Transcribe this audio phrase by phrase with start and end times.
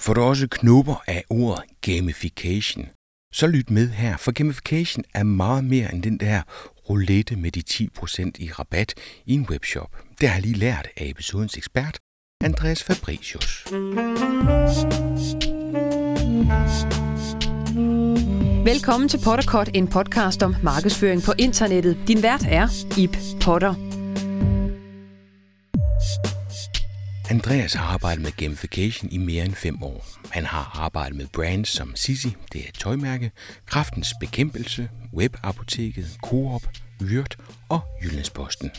[0.00, 2.88] Får du også knupper af ordet gamification?
[3.32, 6.42] Så lyt med her, for gamification er meget mere end den der
[6.90, 8.94] roulette med de 10% i rabat
[9.26, 9.96] i en webshop.
[10.20, 11.98] Det har jeg lige lært af episodens ekspert,
[12.44, 13.66] Andreas Fabricius.
[18.64, 21.98] Velkommen til Potterkort, en podcast om markedsføring på internettet.
[22.08, 23.90] Din vært er Ip Potter.
[27.30, 30.06] Andreas har arbejdet med gamification i mere end fem år.
[30.30, 33.30] Han har arbejdet med brands som Sisi, det er et tøjmærke,
[33.66, 36.62] Kraftens Bekæmpelse, Webapoteket, Coop,
[37.00, 37.36] Yrt
[37.68, 38.70] og Jyllandsposten.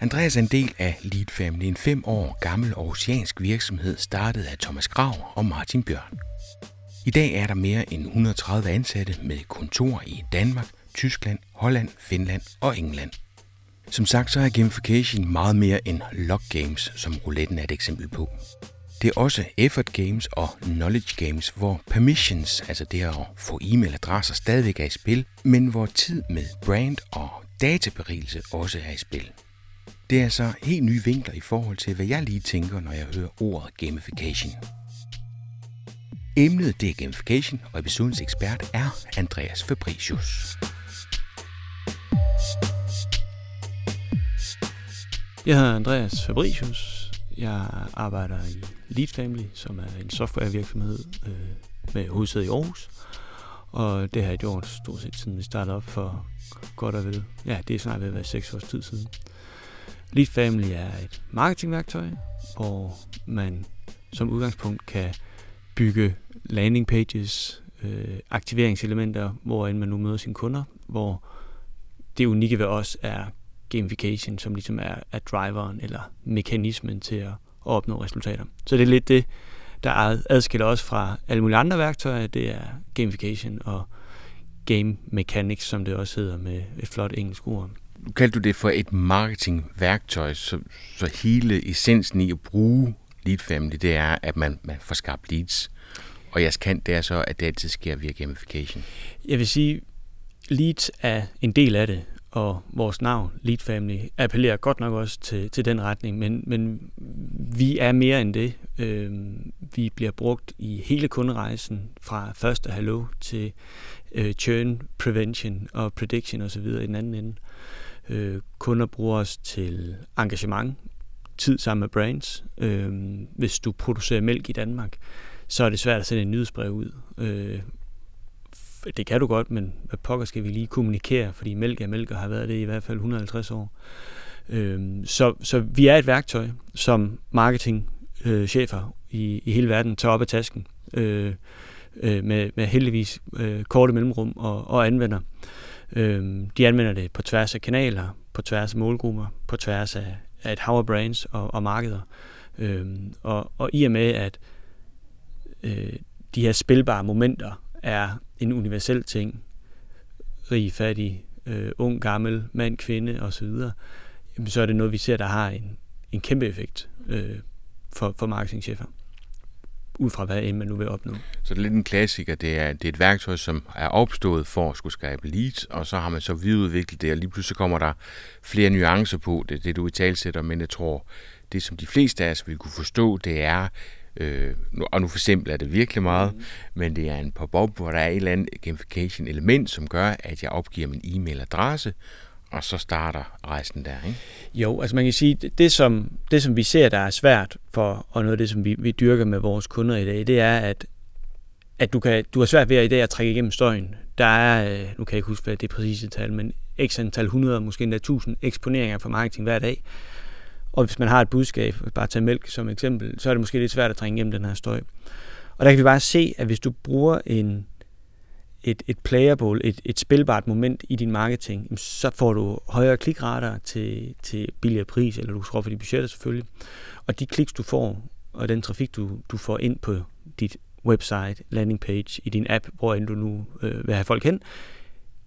[0.00, 4.58] Andreas er en del af Lead Family, en fem år gammel oceansk virksomhed startet af
[4.58, 6.18] Thomas Grav og Martin Bjørn.
[7.06, 12.42] I dag er der mere end 130 ansatte med kontor i Danmark, Tyskland, Holland, Finland
[12.60, 13.10] og England–
[13.90, 18.08] som sagt så er gamification meget mere end log games, som rouletten er et eksempel
[18.08, 18.30] på.
[19.02, 24.34] Det er også effort games og knowledge games, hvor permissions, altså det at få e-mailadresser,
[24.34, 27.28] stadigvæk er i spil, men hvor tid med brand og
[27.60, 29.30] databerigelse også er i spil.
[30.10, 33.06] Det er altså helt nye vinkler i forhold til, hvad jeg lige tænker, når jeg
[33.14, 34.52] hører ordet gamification.
[36.36, 40.58] Emnet det er gamification, og episodens ekspert er Andreas Fabricius.
[45.48, 47.10] Jeg hedder Andreas Fabricius.
[47.36, 51.32] Jeg arbejder i Lead Family, som er en softwarevirksomhed øh,
[51.94, 52.90] med hovedsæde i Aarhus.
[53.70, 56.26] Og det har jeg gjort stort set siden vi startede op for
[56.76, 57.24] godt og vel.
[57.46, 59.08] Ja, det er snart ved at være seks års tid siden.
[60.12, 62.06] Lead Family er et marketingværktøj,
[62.56, 62.94] hvor
[63.26, 63.64] man
[64.12, 65.14] som udgangspunkt kan
[65.74, 71.24] bygge landing pages, øh, aktiveringselementer, hvor man nu møder sine kunder, hvor
[72.18, 73.24] det unikke ved os er
[73.68, 77.32] gamification, som ligesom er, er driveren eller mekanismen til at,
[77.68, 78.44] opnå resultater.
[78.66, 79.24] Så det er lidt det,
[79.82, 82.26] der adskiller os fra alle mulige andre værktøjer.
[82.26, 82.62] Det er
[82.94, 83.88] gamification og
[84.64, 87.70] game mechanics, som det også hedder med et flot engelsk ord.
[87.98, 90.58] Nu kaldte du det for et marketingværktøj, så,
[90.96, 92.94] så hele essensen i at bruge
[93.26, 95.70] Lead Family, det er, at man, man får skabt leads.
[96.30, 98.84] Og jeres kant, det er så, at det altid sker via gamification.
[99.28, 99.80] Jeg vil sige,
[100.48, 102.04] leads er en del af det,
[102.38, 106.90] og vores navn, Lead Family, appellerer godt nok også til, til den retning, men, men
[107.56, 108.58] vi er mere end det.
[108.78, 109.10] Øh,
[109.74, 113.52] vi bliver brugt i hele kunderejsen fra første hallo til
[114.12, 116.66] øh, churn prevention og prediction osv.
[116.66, 117.34] i den anden ende.
[118.08, 120.78] Øh, kunder bruger os til engagement,
[121.38, 122.44] tid sammen med brands.
[122.58, 122.92] Øh,
[123.36, 124.96] hvis du producerer mælk i Danmark,
[125.48, 126.92] så er det svært at sende en nyhedsbrev ud.
[127.18, 127.60] Øh,
[128.96, 132.10] det kan du godt, men hvad pokker skal vi lige kommunikere, fordi mælk er mælk
[132.10, 133.72] og har været det i hvert fald 150 år.
[134.48, 140.12] Øhm, så, så vi er et værktøj, som marketingchefer øh, i, i hele verden tager
[140.12, 141.34] op af tasken øh,
[141.96, 145.20] øh, med, med heldigvis øh, korte mellemrum og, og anvender.
[145.92, 150.16] Øh, de anvender det på tværs af kanaler, på tværs af målgrupper, på tværs af,
[150.42, 152.00] af et hav af brands og, og markeder.
[152.58, 152.86] Øh,
[153.22, 154.38] og, og i og med, at
[155.62, 155.92] øh,
[156.34, 159.42] de her spilbare momenter er en universel ting.
[160.50, 163.46] Rig, fattig, øh, ung, gammel, mand, kvinde osv.
[164.36, 165.78] Jamen, så er det noget, vi ser, der har en,
[166.12, 167.38] en kæmpe effekt øh,
[167.92, 168.84] for, for marketingchefer
[169.98, 171.14] ud fra hvad end man nu vil opnå.
[171.42, 172.34] Så det er lidt en klassiker.
[172.34, 175.86] Det er, det er et værktøj, som er opstået for at skulle skabe leads, og
[175.86, 177.92] så har man så videreudviklet det, og lige pludselig kommer der
[178.42, 181.06] flere nuancer på det, det du i talsætter, men jeg tror,
[181.52, 183.68] det som de fleste af os vil kunne forstå, det er,
[184.20, 184.54] Øh,
[184.92, 186.42] og nu for eksempel er det virkelig meget, mm.
[186.74, 190.14] men det er en pop-up, hvor der er et eller andet gamification element, som gør,
[190.18, 191.92] at jeg opgiver min e-mailadresse,
[192.50, 194.18] og så starter rejsen der, ikke?
[194.54, 198.06] Jo, altså man kan sige, det, som, det som vi ser, der er svært for,
[198.10, 200.58] og noget af det, som vi, vi dyrker med vores kunder i dag, det er,
[200.58, 200.86] at,
[201.78, 203.94] at du, kan, du har svært ved at i dag at trække igennem støjen.
[204.18, 206.52] Der er, øh, nu kan jeg ikke huske, hvad det præcise tal, men
[206.86, 209.82] x antal 100, måske endda 1000 eksponeringer for marketing hver dag.
[210.72, 213.58] Og hvis man har et budskab, bare tage mælk som eksempel, så er det måske
[213.58, 214.80] lidt svært at trænge igennem den her støj.
[215.58, 217.66] Og der kan vi bare se, at hvis du bruger en,
[218.62, 223.58] et, et playable, et, et spilbart moment i din marketing, så får du højere klikrater
[223.58, 226.46] til, til billigere pris, eller du skruer for de budgetter selvfølgelig.
[227.06, 228.02] Og de kliks, du får,
[228.32, 229.96] og den trafik, du, du får ind på
[230.40, 234.24] dit website, landing page, i din app, hvor end du nu øh, vil have folk
[234.24, 234.42] hen,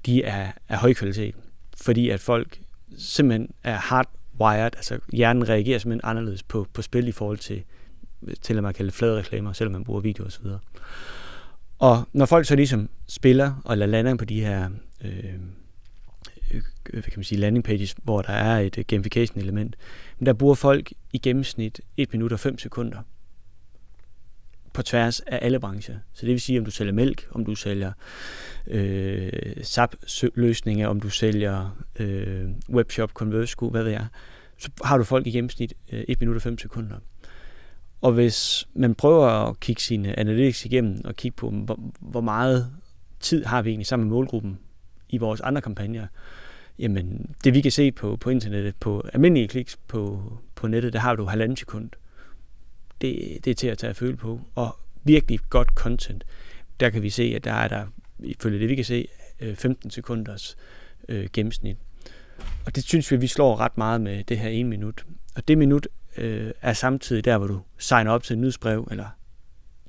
[0.05, 1.35] de er af høj kvalitet.
[1.77, 2.59] Fordi at folk
[2.97, 4.09] simpelthen er hard
[4.41, 7.63] wired, altså hjernen reagerer simpelthen anderledes på, på spil i forhold til,
[8.41, 10.45] til at man kalde flade reklamer, selvom man bruger video osv.
[11.79, 14.69] Og når folk så ligesom spiller og lader lander på de her
[15.03, 15.33] øh,
[16.53, 16.61] øh,
[16.93, 19.75] hvad kan man sige, landing pages, hvor der er et øh, gamification element,
[20.19, 22.99] men der bruger folk i gennemsnit 1 minut og 5 sekunder
[24.73, 25.95] på tværs af alle brancher.
[26.13, 27.91] Så det vil sige, om du sælger mælk, om du sælger
[28.67, 29.31] øh,
[29.61, 34.07] SAP-løsninger, om du sælger øh, webshop, Converse, hvad ved jeg,
[34.57, 36.95] så har du folk i gennemsnit øh, 1 minut og 5 sekunder.
[38.01, 42.71] Og hvis man prøver at kigge sine analytics igennem og kigge på, hvor, hvor meget
[43.19, 44.59] tid har vi egentlig sammen med målgruppen
[45.09, 46.07] i vores andre kampagner,
[46.79, 50.23] jamen det vi kan se på, på internettet, på almindelige kliks på,
[50.55, 51.89] på nettet, der har du halvanden sekund.
[53.01, 54.41] Det, det er til at tage at føle på.
[54.55, 56.23] Og virkelig godt content,
[56.79, 57.87] der kan vi se, at der er der,
[58.19, 59.07] ifølge det vi kan se,
[59.39, 60.57] øh, 15 sekunders
[61.09, 61.77] øh, gennemsnit.
[62.65, 65.05] Og det synes vi, vi slår ret meget med det her ene minut.
[65.35, 65.87] Og det minut
[66.17, 69.07] øh, er samtidig der, hvor du signer op til en nyhedsbrev, eller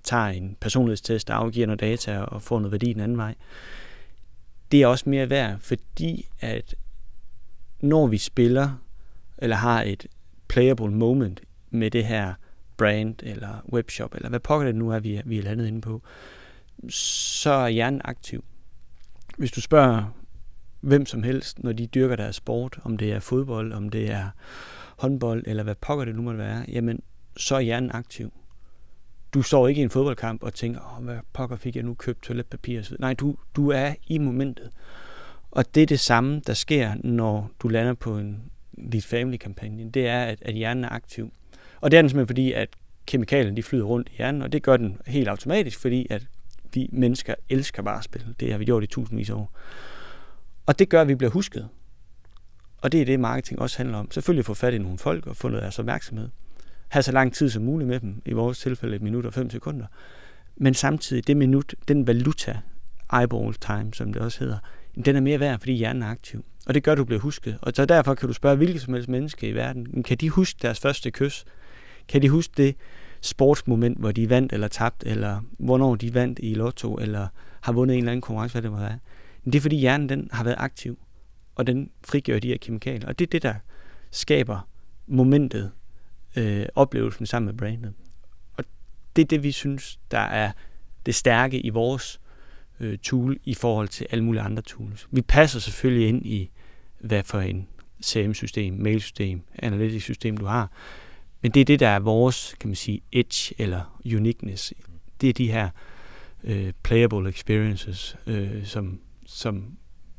[0.03, 3.35] tager en personlighedstest, der afgiver noget data og får noget værdi den anden vej.
[4.73, 6.75] Det er også mere værd, fordi at
[7.81, 8.83] når vi spiller,
[9.39, 10.07] eller har et
[10.49, 12.35] playable moment med det her
[12.77, 15.81] brand, eller webshop, eller hvad pokker det nu er, vi er, vi er landet inde
[15.81, 16.03] på,
[16.89, 18.45] så er hjernen aktiv.
[19.39, 20.05] Hvis du spørger
[20.81, 24.29] hvem som helst, når de dyrker deres sport, om det er fodbold, om det er
[24.99, 27.01] håndbold, eller hvad pokker det nu måtte være, jamen,
[27.37, 28.33] så er hjernen aktiv.
[29.35, 32.23] Du står ikke i en fodboldkamp og tænker, Åh, hvad pokker fik jeg nu købt
[32.23, 32.97] toiletpapir osv.
[32.99, 34.71] Nej, du, du er i momentet.
[35.51, 38.43] Og det er det samme, der sker, når du lander på en
[38.73, 39.91] Lead Family-kampagne.
[39.91, 41.33] Det er, at, at hjernen er aktiv.
[41.83, 42.69] Og det er den simpelthen fordi, at
[43.07, 46.27] kemikalierne de flyder rundt i hjernen, og det gør den helt automatisk, fordi at
[46.75, 48.35] vi mennesker elsker bare at spille.
[48.41, 49.53] Det har vi gjort i tusindvis af år.
[50.67, 51.69] Og det gør, at vi bliver husket.
[52.79, 54.11] Og det er det, marketing også handler om.
[54.11, 56.29] Selvfølgelig få fat i nogle folk og få noget af deres opmærksomhed.
[56.89, 59.51] Have så lang tid som muligt med dem, i vores tilfælde et minut og fem
[59.51, 59.87] sekunder.
[60.57, 62.59] Men samtidig, det minut, den valuta,
[63.21, 64.59] eyeball time, som det også hedder,
[65.05, 66.45] den er mere værd, fordi hjernen er aktiv.
[66.67, 67.59] Og det gør, at du bliver husket.
[67.63, 70.59] Og så derfor kan du spørge hvilket som helst menneske i verden, kan de huske
[70.63, 71.45] deres første kys?
[72.09, 72.77] Kan de huske det
[73.21, 77.29] sportsmoment, hvor de vandt eller tabt, eller hvornår de vandt i lotto, eller
[77.61, 78.99] har vundet en eller anden konkurrence, hvad det må være?
[79.45, 80.99] Men det er fordi hjernen den har været aktiv,
[81.55, 83.09] og den frigør de her kemikalier.
[83.09, 83.55] Og det er det, der
[84.11, 84.69] skaber
[85.07, 85.71] momentet,
[86.37, 87.93] øh, oplevelsen sammen med brandet.
[88.57, 88.65] Og
[89.17, 90.53] det er det, vi synes, der er
[91.07, 92.21] det stærke i vores
[92.81, 95.09] øh, tool i forhold til alle mulige andre tools.
[95.11, 96.51] Vi passer selvfølgelig ind i,
[97.01, 97.69] hvad for en
[98.05, 100.71] CRM-system, mailsystem, analytics-system du har.
[101.43, 104.73] Men det er det, der er vores, kan man sige, edge eller uniqueness.
[105.21, 105.69] Det er de her
[106.45, 109.65] øh, playable experiences, øh, som, som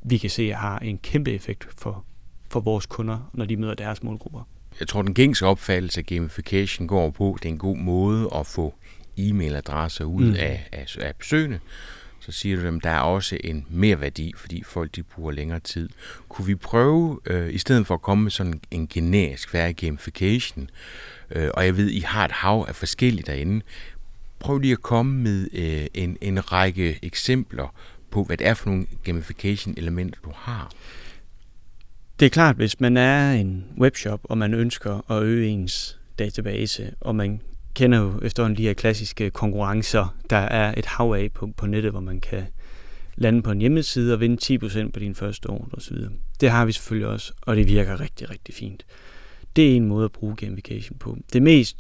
[0.02, 2.06] vi kan se har en kæmpe effekt for,
[2.50, 4.48] for vores kunder, når de møder deres målgrupper.
[4.80, 8.30] Jeg tror, den gængse opfattelse af gamification går på, at det er en god måde
[8.36, 8.74] at få
[9.20, 10.36] e-mailadresser ud mm.
[10.36, 11.60] af, af, af besøgende.
[12.26, 15.60] Så siger du dem, der er også en mere værdi, fordi folk de bruger længere
[15.60, 15.90] tid.
[16.30, 20.70] Kunne vi prøve, øh, i stedet for at komme med sådan en generisk færdig gamification,
[21.32, 23.62] øh, og jeg ved, I har et hav af forskellige derinde,
[24.40, 27.76] prøv lige at komme med øh, en, en række eksempler
[28.12, 30.72] på, hvad det er for nogle gamification-elementer, du har.
[32.20, 36.94] Det er klart, hvis man er en webshop, og man ønsker at øge ens database,
[37.02, 37.42] og man
[37.74, 41.92] kender jo efterhånden de her klassiske konkurrencer, der er et hav af på, på nettet,
[41.92, 42.44] hvor man kan
[43.16, 45.98] lande på en hjemmeside og vinde 10% på din første ordre osv.
[46.42, 48.86] Det har vi selvfølgelig også, og det virker rigtig, rigtig fint.
[49.56, 51.18] Det er en måde at bruge gamification på.
[51.34, 51.78] Det mest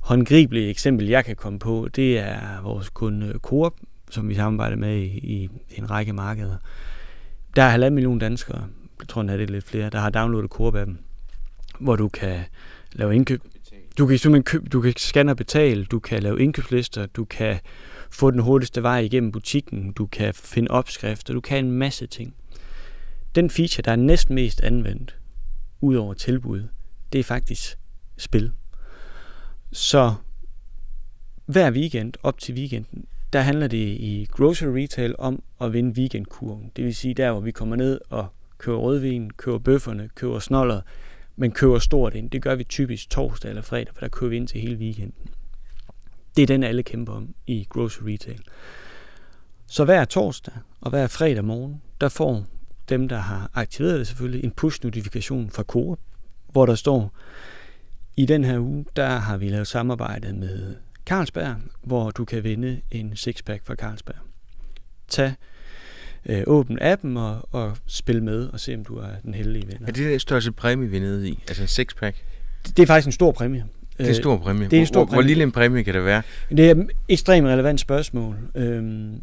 [0.00, 3.74] håndgribelige eksempel, jeg kan komme på, det er vores kunde Coop,
[4.10, 6.56] som vi samarbejder med i, i en række markeder.
[7.56, 8.68] Der er halvanden million danskere,
[9.00, 10.96] jeg tror, det er lidt flere, der har downloadet Coop-appen,
[11.80, 12.40] hvor du kan
[12.92, 13.42] lave indkøb.
[13.98, 17.60] Du kan simpelthen købe, du kan scanne og betale, du kan lave indkøbslister, du kan
[18.10, 22.34] få den hurtigste vej igennem butikken, du kan finde opskrifter, du kan en masse ting.
[23.34, 25.16] Den feature, der er næsten mest anvendt,
[25.80, 26.62] ud over tilbud,
[27.12, 27.78] det er faktisk
[28.16, 28.52] spil.
[29.72, 30.14] Så
[31.46, 36.70] hver weekend op til weekenden, der handler det i grocery retail om at vinde weekendkurven.
[36.76, 38.26] Det vil sige der, hvor vi kommer ned og
[38.58, 40.80] køber rødvin, køber bøfferne, køber snoller,
[41.36, 42.30] men køber stort ind.
[42.30, 45.28] Det gør vi typisk torsdag eller fredag, for der køber vi ind til hele weekenden.
[46.36, 48.42] Det er den, alle kæmper om i grocery retail.
[49.66, 52.44] Så hver torsdag og hver fredag morgen, der får
[52.88, 55.98] dem, der har aktiveret det selvfølgelig, en push-notifikation fra Coop,
[56.48, 57.14] hvor der står,
[58.16, 62.80] i den her uge, der har vi lavet samarbejde med Carlsberg, hvor du kan vinde
[62.90, 64.16] en sixpack fra Carlsberg.
[65.08, 65.34] Tag
[66.26, 69.86] øh, åbn appen og, og spil med og se, om du er den heldige vinder.
[69.86, 71.44] Er det den største præmie, vi er nede i?
[71.48, 72.16] Altså en sixpack?
[72.66, 73.66] Det, det er faktisk en stor præmie.
[73.98, 74.68] Det er en stor præmie.
[74.68, 75.22] Det er en stor hvor, præmie.
[75.22, 76.22] Hvor lille en præmie kan det være?
[76.50, 78.36] Det er et ekstremt relevant spørgsmål.
[78.54, 79.22] Øhm,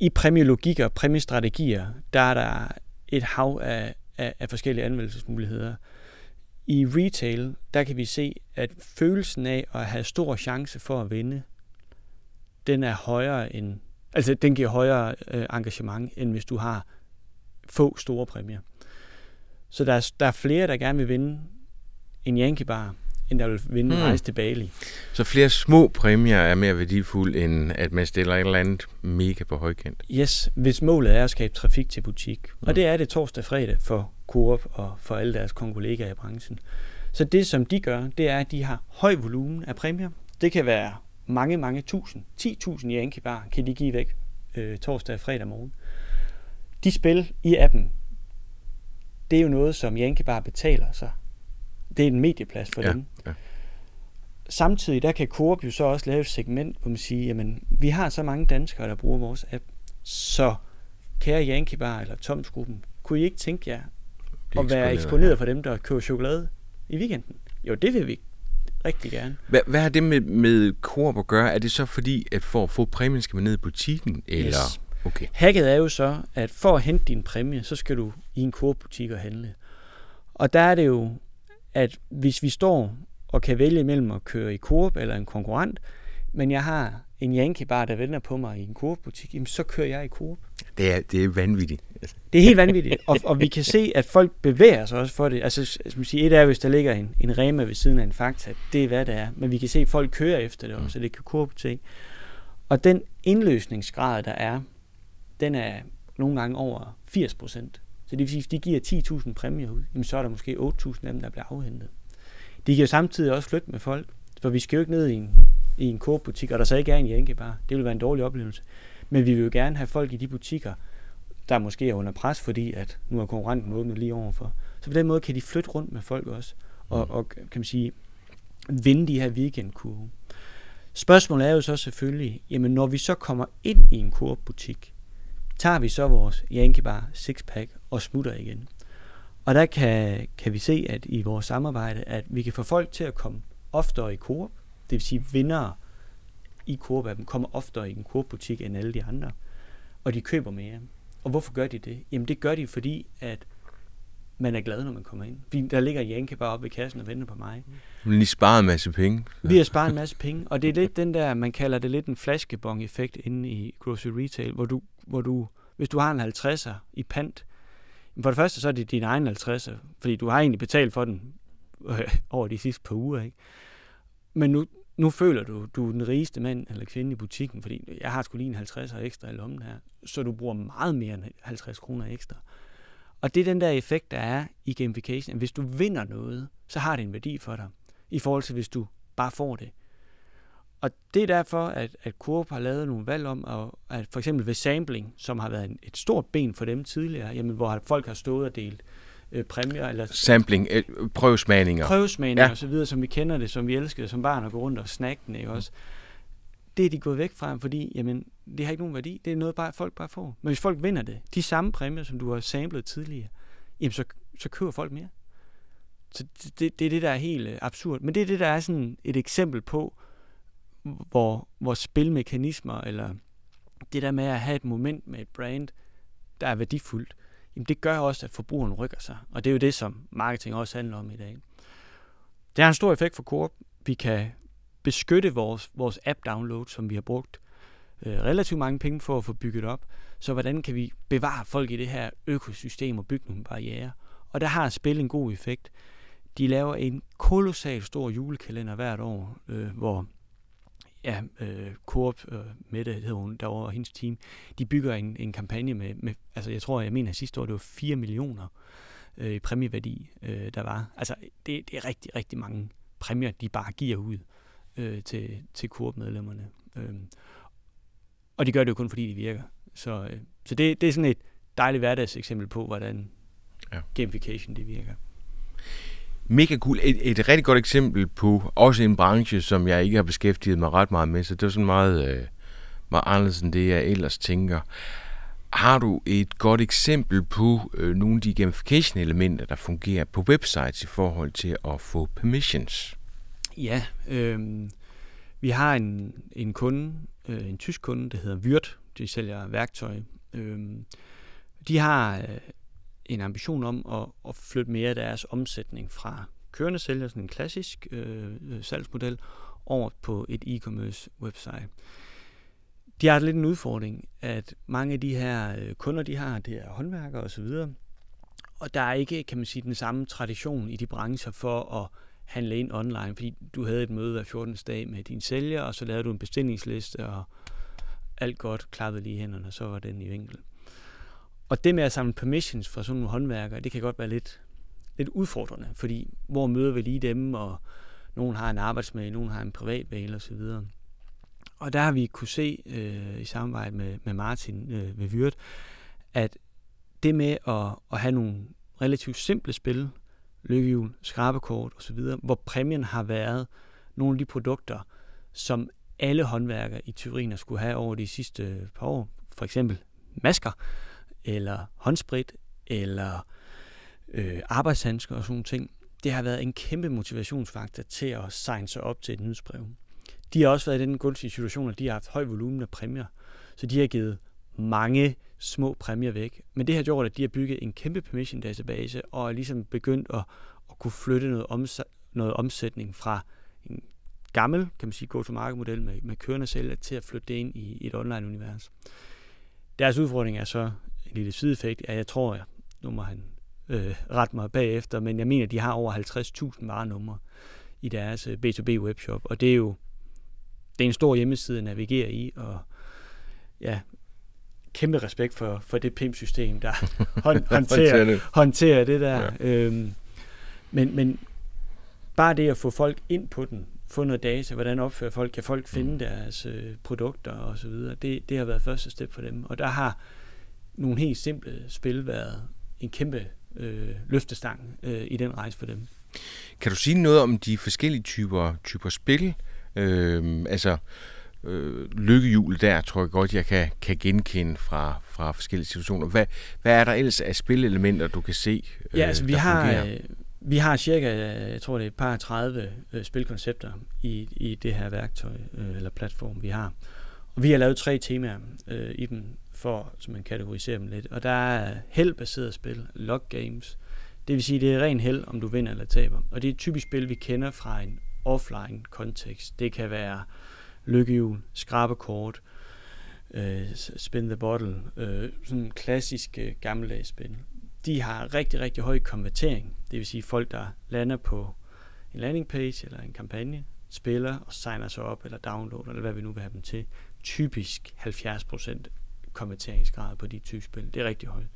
[0.00, 2.68] I præmiologikker og præmiestrategier, der er der
[3.08, 5.74] et hav af, af, af forskellige anvendelsesmuligheder.
[6.66, 11.10] I retail, der kan vi se, at følelsen af at have stor chance for at
[11.10, 11.42] vinde,
[12.66, 13.74] den er højere end,
[14.12, 16.86] altså den giver højere øh, engagement, end hvis du har
[17.70, 18.60] få store præmier.
[19.70, 21.40] Så der er, der er flere, der gerne vil vinde
[22.24, 22.94] en Yankee Bar,
[23.30, 24.04] end der vil vinde hmm.
[24.04, 24.70] rejse til Bali.
[25.12, 29.44] Så flere små præmier er mere værdifulde, end at man stiller et eller andet mega
[29.44, 30.02] på højkant?
[30.10, 32.40] Yes, hvis målet er at skabe trafik til butik.
[32.42, 32.68] Hmm.
[32.68, 36.14] Og det er det torsdag og fredag for Coop og for alle deres kollegaer i
[36.14, 36.58] branchen.
[37.12, 40.10] Så det, som de gør, det er, at de har høj volumen af præmier.
[40.40, 40.92] Det kan være
[41.32, 42.24] mange, mange tusind.
[42.40, 44.16] 10.000 Yankee Bar kan de give væk
[44.54, 45.74] øh, torsdag og fredag morgen.
[46.84, 47.92] De spil i appen,
[49.30, 51.10] det er jo noget, som Yankee Bar betaler sig.
[51.96, 53.04] Det er en medieplads for ja, dem.
[53.26, 53.32] Ja.
[54.48, 57.88] Samtidig der kan Coop jo så også lave et segment, hvor man siger, jamen, vi
[57.88, 59.64] har så mange danskere, der bruger vores app,
[60.02, 60.54] så
[61.20, 63.82] kære Yankee Bar eller Tomsgruppen, kunne I ikke tænke jer
[64.58, 66.48] at være eksponeret for dem, der køber chokolade
[66.88, 67.36] i weekenden?
[67.64, 68.20] Jo, det vil vi
[68.84, 69.36] rigtig gerne.
[69.48, 71.54] Hvad, hvad har det med, med Coop at gøre?
[71.54, 74.22] Er det så fordi, at for at få præmien, skal man ned i butikken?
[74.28, 74.46] Eller?
[74.46, 74.80] Yes.
[75.04, 75.26] Okay.
[75.32, 78.52] Hacket er jo så, at for at hente din præmie, så skal du i en
[78.52, 79.54] Coop-butik og handle.
[80.34, 81.10] Og der er det jo,
[81.74, 82.96] at hvis vi står
[83.28, 85.80] og kan vælge mellem at køre i Coop eller en konkurrent,
[86.32, 89.62] men jeg har en Yankee bar, der venter på mig i en Coop-butik, jamen så
[89.62, 90.38] kører jeg i Coop.
[90.78, 91.82] Det er, det er vanvittigt.
[92.32, 95.28] Det er helt vanvittigt, og, og vi kan se, at folk bevæger sig også for
[95.28, 95.42] det.
[95.42, 98.12] Altså, som siger, et er, hvis der ligger en, en Rema ved siden af en
[98.12, 99.28] Fakta, det er, hvad det er.
[99.36, 101.78] Men vi kan se, at folk kører efter det også, så det kan Coop til.
[102.68, 104.60] Og den indløsningsgrad, der er,
[105.40, 105.74] den er
[106.18, 107.80] nogle gange over 80 procent.
[108.06, 108.80] Så det vil sige, hvis de giver
[109.26, 111.88] 10.000 præmier ud, jamen så er der måske 8.000 af dem, der bliver afhentet.
[112.66, 114.06] De kan jo samtidig også flytte med folk,
[114.42, 115.30] for vi skal jo ikke ned i en,
[115.78, 117.56] i en Coop-butik, og der så ikke er en Yankee bare.
[117.68, 118.62] Det vil være en dårlig oplevelse.
[119.10, 120.74] Men vi vil jo gerne have folk i de butikker,
[121.48, 124.52] der måske er under pres, fordi at nu er konkurrenten åbnet lige overfor.
[124.80, 126.54] Så på den måde kan de flytte rundt med folk også,
[126.88, 127.92] og, og kan man sige,
[128.68, 130.10] vinde de her weekendkurve.
[130.92, 134.94] Spørgsmålet er jo så selvfølgelig, jamen når vi så kommer ind i en Coop-butik,
[135.58, 138.68] tager vi så vores Yankee Bar sixpack og smutter igen.
[139.44, 142.92] Og der kan, kan vi se, at i vores samarbejde, at vi kan få folk
[142.92, 144.50] til at komme oftere i Coop,
[144.92, 145.74] det vil sige vindere
[146.66, 149.30] i dem kommer oftere i en Coop-butik end alle de andre,
[150.04, 150.78] og de køber mere.
[151.24, 152.04] Og hvorfor gør de det?
[152.12, 153.46] Jamen det gør de, fordi at
[154.38, 155.36] man er glad, når man kommer ind.
[155.42, 157.64] Fordi der ligger Janke bare oppe i kassen og venter på mig.
[158.04, 159.24] Men I sparer en masse penge.
[159.42, 161.90] Vi har sparet en masse penge, og det er lidt den der, man kalder det
[161.90, 166.20] lidt en flaskebong-effekt inde i grocery retail, hvor du, hvor du hvis du har en
[166.20, 167.46] 50'er i pant,
[168.22, 171.04] for det første så er det din egen 50'er, fordi du har egentlig betalt for
[171.04, 171.34] den
[171.88, 173.36] øh, over de sidste par uger, ikke?
[174.34, 174.66] Men nu,
[175.02, 178.22] nu føler du, du er den rigeste mand eller kvinde i butikken, fordi jeg har
[178.22, 179.74] sgu lige en 50'er ekstra i lommen her,
[180.06, 182.36] så du bruger meget mere end 50 kroner ekstra.
[183.20, 186.48] Og det er den der effekt, der er i gamification, at hvis du vinder noget,
[186.68, 187.68] så har det en værdi for dig,
[188.10, 189.70] i forhold til hvis du bare får det.
[190.80, 194.20] Og det er derfor, at, at Coop har lavet nogle valg om, at, at for
[194.20, 197.82] eksempel ved sampling, som har været en, et stort ben for dem tidligere, jamen, hvor
[197.86, 198.82] folk har stået og delt
[199.32, 199.88] øh, præmier.
[199.88, 200.82] Eller, Sampling, øh,
[201.14, 201.86] prøvesmagninger.
[201.86, 202.50] Prøvesmagninger ja.
[202.50, 204.78] og så videre, som vi kender det, som vi elskede som barn at gå rundt
[204.78, 205.70] og snakke den, ikke også?
[206.76, 208.26] Det er de gået væk fra, fordi jamen,
[208.58, 209.20] det har ikke nogen værdi.
[209.24, 210.36] Det er noget, bare, folk bare får.
[210.42, 213.28] Men hvis folk vinder det, de samme præmier, som du har samlet tidligere,
[213.80, 214.04] jamen så,
[214.38, 215.08] så køber folk mere.
[216.10, 216.24] Så
[216.58, 218.00] det, det er det, der er helt øh, absurd.
[218.00, 219.94] Men det er det, der er sådan et eksempel på,
[220.82, 223.14] hvor, hvor spilmekanismer, eller
[223.92, 225.68] det der med at have et moment med et brand,
[226.40, 227.16] der er værdifuldt,
[227.56, 229.16] jamen det gør også, at forbrugeren rykker sig.
[229.30, 231.36] Og det er jo det, som marketing også handler om i dag.
[232.56, 233.52] Det har en stor effekt for Coop.
[233.86, 234.32] Vi kan
[234.82, 237.40] beskytte vores, vores app-download, som vi har brugt
[238.06, 239.86] øh, relativt mange penge for at få bygget op.
[240.18, 243.90] Så hvordan kan vi bevare folk i det her økosystem og bygge nogle barriere?
[244.28, 245.70] Og der har spil en god effekt.
[246.38, 250.06] De laver en kolossal stor julekalender hvert år, øh, hvor
[251.04, 252.40] ja, øh, Coop, øh,
[252.70, 254.18] Mette hedder hun derovre, og hendes team,
[254.58, 257.46] de bygger en, en kampagne med, med, altså jeg tror, jeg mener at sidste år,
[257.46, 258.46] det var 4 millioner
[259.16, 260.92] øh, præmieværdi, øh, der var.
[260.96, 261.14] Altså
[261.46, 262.68] det, det er rigtig, rigtig mange
[262.98, 264.18] præmier, de bare giver ud
[264.76, 266.48] øh, til, til Coop-medlemmerne.
[266.76, 266.94] Øh,
[268.36, 269.42] og de gør det jo kun, fordi de virker.
[269.74, 271.18] Så, øh, så det, det er sådan et
[271.58, 273.10] dejligt hverdagseksempel på, hvordan
[273.72, 273.80] ja.
[273.94, 274.94] gamification det virker
[276.26, 276.78] mega cool.
[276.82, 280.72] Et, et rigtig godt eksempel på også en branche, som jeg ikke har beskæftiget mig
[280.72, 282.22] ret meget med, så det er sådan meget, øh,
[282.90, 284.60] meget anderledes end det, jeg ellers tænker.
[285.52, 290.82] Har du et godt eksempel på øh, nogle af de gamification-elementer, der fungerer på websites
[290.82, 292.96] i forhold til at få permissions?
[293.56, 294.68] Ja, øh,
[295.40, 296.92] vi har en, en kunde,
[297.28, 298.78] øh, en tysk kunde, der hedder Vyrt.
[298.98, 299.96] De sælger værktøj.
[300.34, 300.58] Øh,
[301.68, 302.24] de har øh,
[303.06, 307.28] en ambition om at, at flytte mere af deres omsætning fra kørende sælger, sådan en
[307.28, 309.18] klassisk øh, øh salgsmodel,
[309.66, 311.68] over på et e-commerce website.
[313.00, 316.54] de har lidt en udfordring, at mange af de her øh, kunder, de har, det
[316.54, 317.44] er håndværkere osv.,
[318.60, 321.88] og der er ikke, kan man sige, den samme tradition i de brancher for at
[322.24, 324.56] handle ind online, fordi du havde et møde hver 14.
[324.66, 327.24] dag med din sælger, og så lavede du en bestillingsliste, og
[328.18, 330.38] alt godt klappede lige hænderne, og så var den i vinkel.
[331.52, 334.40] Og det med at samle permissions fra sådan nogle håndværkere, det kan godt være lidt,
[334.96, 337.56] lidt udfordrende, fordi hvor møder vi lige dem, og
[338.14, 340.40] nogen har en arbejdsmail, nogen har en privatmail osv.
[341.58, 345.34] Og der har vi kunne se øh, i samarbejde med, med Martin øh, ved Vyrt,
[346.14, 346.38] at
[347.02, 348.44] det med at, at have nogle
[348.80, 349.88] relativt simple spil,
[350.42, 353.46] lykkehjul, skrabekort osv., hvor præmien har været
[353.96, 354.86] nogle af de produkter,
[355.32, 359.08] som alle håndværkere i Tyriner skulle have over de sidste par år.
[359.36, 359.78] For eksempel
[360.14, 360.52] masker,
[361.24, 362.32] eller håndsprit,
[362.66, 363.26] eller
[364.08, 365.70] øh, arbejdshandsker og sådan nogle ting.
[366.04, 369.66] Det har været en kæmpe motivationsfaktor til at signe sig op til et nyhedsbrev.
[370.32, 372.68] De har også været i den gunstige situation, at de har haft høj volumen af
[372.68, 373.04] præmier,
[373.56, 374.18] så de har givet
[374.56, 376.42] mange små præmier væk.
[376.54, 379.64] Men det har gjort, at de har bygget en kæmpe permission database og er ligesom
[379.64, 380.24] begyndt at,
[380.70, 383.20] at kunne flytte noget, oms- noget omsætning fra
[383.66, 383.82] en
[384.32, 387.78] gammel, kan man sige, go-to-market-model med, med kørende sælger til at flytte det ind i,
[387.80, 388.70] i et online-univers.
[389.78, 390.70] Deres udfordring er så
[391.12, 392.44] en lille sideeffekt, at jeg tror, jeg,
[392.82, 393.22] nu må han
[393.68, 397.18] øh, rette mig bagefter, men jeg mener, de har over 50.000 varenumre
[397.82, 399.74] i deres øh, B2B webshop, og det er jo
[400.78, 402.58] det er en stor hjemmeside at navigere i, og
[403.60, 403.80] ja,
[404.72, 406.72] kæmpe respekt for, for det PIM-system, der
[407.54, 409.20] håndterer, håndterer det der.
[409.22, 409.30] Ja.
[409.40, 409.94] Øhm,
[410.70, 411.18] men, men
[412.16, 415.42] bare det at få folk ind på den, få noget data, hvordan opfører folk, kan
[415.42, 415.98] folk finde mm.
[415.98, 419.44] deres øh, produkter og så videre, det, det har været første step for dem.
[419.44, 419.98] Og der har
[420.74, 422.42] nogle helt simple spil været
[422.80, 423.26] en kæmpe
[423.56, 425.86] øh, løftestang øh, i den rejse for dem.
[426.60, 429.34] Kan du sige noget om de forskellige typer, typer spil?
[429.76, 430.76] Øh, altså,
[431.44, 436.06] øh, lykkehjul der, tror jeg godt, jeg kan, kan genkende fra, fra forskellige situationer.
[436.06, 436.26] Hvad,
[436.62, 439.98] hvad er der ellers af spilelementer, du kan se, øh, Ja, altså vi har, øh,
[440.40, 441.08] vi har cirka,
[441.52, 445.76] jeg tror det er et par 30 øh, spilkoncepter i, i det her værktøj øh,
[445.76, 446.72] eller platform, vi har.
[447.34, 449.24] Og vi har lavet tre temaer øh, i dem,
[449.62, 451.06] for så man kategoriserer dem lidt.
[451.06, 453.78] Og der er heldbaseret spil, log games.
[454.28, 456.22] Det vil sige, det er ren held, om du vinder eller taber.
[456.30, 459.58] Og det er et typisk spil, vi kender fra en offline kontekst.
[459.58, 460.24] Det kan være
[460.84, 462.42] lykkehjul, skrabekort,
[463.34, 467.36] øh, spin the bottle, øh, sådan klassiske øh, gammeldags spil.
[467.86, 469.76] De har rigtig, rigtig høj konvertering.
[469.90, 471.54] Det vil sige folk, der lander på
[472.14, 476.12] en landing page eller en kampagne, spiller og signer sig op eller downloader, eller hvad
[476.12, 476.86] vi nu vil have dem til.
[477.22, 479.01] Typisk 70%
[479.32, 480.94] konverteringsgrad på de type spil.
[480.94, 481.46] Det er rigtig højt.